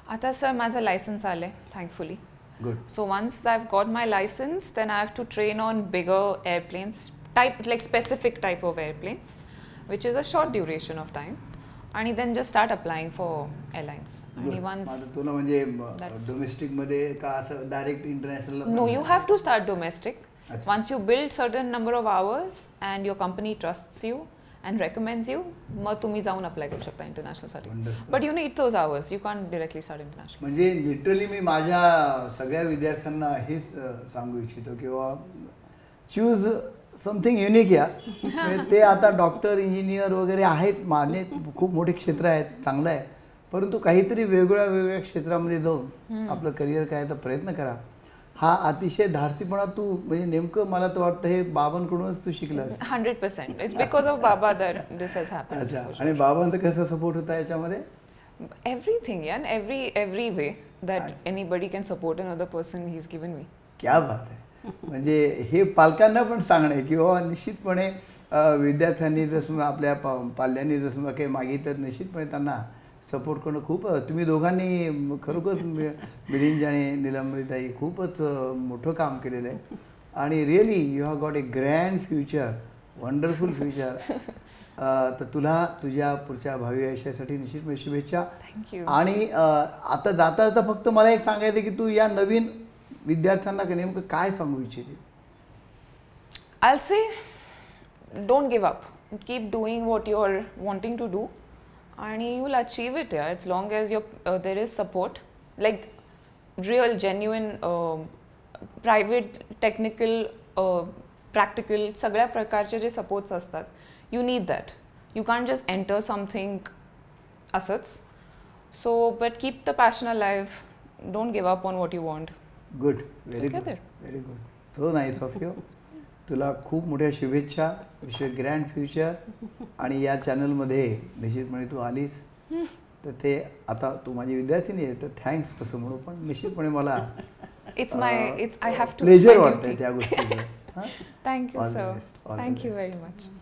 [0.09, 2.17] आता सर माझं लायसन्स आलंय thankfully
[2.65, 6.23] good So once I've got my license, then I have to train on bigger
[6.55, 6.99] airplanes,
[7.39, 9.31] type like specific type of airplanes,
[9.87, 11.37] which is a short duration of time,
[11.95, 13.31] and then just start applying for
[13.75, 14.13] airlines.
[14.37, 15.65] And once तुला म्हणजे
[16.01, 20.27] That- डोमेस्टिकमध्ये का असं direct international no, you have to start domestic.
[20.51, 20.67] Achha.
[20.67, 22.61] Once you build certain number of hours
[22.93, 24.05] and your company trusts
[24.65, 25.39] and recommends you,
[25.71, 27.71] मग तुम्ही जाऊन apply करू शकता इंटरनॅशनलसाठी.
[28.11, 32.63] But you need those hours you can directly start international म्हणजे literally मी माझ्या सगळ्या
[32.63, 33.73] विद्यार्थ्यांना हेच
[34.13, 35.15] सांगू इच्छितो किंवा
[36.15, 36.49] चूज
[37.05, 37.87] समथिंग युनिक या.
[38.25, 41.25] म्हणजे ते आता डॉक्टर इंजिनियर वगैरे आहेत मान्य
[41.57, 43.03] खूप मोठे क्षेत्र आहेत चांगलं आहे.
[43.53, 47.75] परंतु काहीतरी वेगवेगळ्या वेगवेगळ्या क्षेत्रामध्ये जाऊन आपलं करिअर करायचा प्रयत्न करा.
[48.41, 53.61] हा अतिशय धाडसीपणा तू म्हणजे नेमकं मला तर वाटतं हे बाबांकडूनच तू शिकलं hundred percent.
[53.61, 55.83] It's because of बाबा दॅट दिस हॅज हॅपन अच्छा.
[56.01, 57.81] आणि बाबांचा कसा सपोर्ट होता याच्यामध्ये?
[58.69, 60.49] Everything yeah in every every way
[60.91, 63.45] that anybody can support another person he's given me.
[63.81, 67.89] क्या बात आहे म्हणजे हे पालकांना पण सांगणं आहे की बाबा निश्चितपणे
[68.61, 69.95] विद्यार्थ्यांनी जर समजा आपल्या
[70.39, 72.57] पाल्यांनी जर समजा काही मागितलं निश्चितपणे त्यांना
[73.11, 74.89] सपोर्ट करणं खूप तुम्ही दोघांनी
[75.23, 78.21] खरोखर मिलिंद आणि निलंबिताई खूपच
[78.57, 79.77] मोठं काम केलेलं आहे.
[80.15, 82.51] आणि really you have got a grand future
[83.01, 83.97] wonderful future
[85.21, 88.23] तर तुला तुझ्या पुढच्या भावी आयुष्यासाठी निश्चितपणे शुभेच्छा.
[88.43, 88.87] Thank you.
[88.89, 92.49] आणि आता जाता जाता फक्त मला एक सांगायचं की तू या नवीन
[93.07, 94.97] विद्यार्थ्यांना का नेमकं काय सांगू इच्छिते?
[96.63, 97.03] I'll say
[98.31, 98.89] don't give up.
[99.27, 101.29] Keep doing what you're wanting to do.
[102.00, 105.22] and you'll achieve it yeah as long as you're, uh, there is support
[105.58, 105.88] like
[106.58, 107.98] real genuine uh,
[108.84, 110.14] private technical
[110.58, 110.84] uh,
[111.34, 113.64] practical सगळ्या प्रकारचे जे supports असतात
[114.12, 114.72] you need that
[115.16, 116.58] you can just enter something
[117.54, 117.88] असंच
[118.84, 120.62] so but keep the passion a life
[121.14, 122.32] don't give up on what you want
[122.82, 123.76] good very good Together.
[124.02, 124.38] Very good
[124.78, 125.52] so nice of you
[126.31, 127.73] तुला खूप मोठ्या शुभेच्छा
[128.03, 129.13] wish grand future.
[129.79, 132.25] आणि या चॅनलमध्ये निश्चितपणे तू आलीस.
[133.05, 136.99] तर ते आता तू माझी विद्यार्थिनी आहे तर थँक्स कसं म्हणू पण निश्चितपणे मला
[137.77, 140.37] it's my it's I have to pleasure वाटतंय त्या गोष्टीचं.
[140.77, 140.85] हां?
[141.25, 143.40] Thank you, All the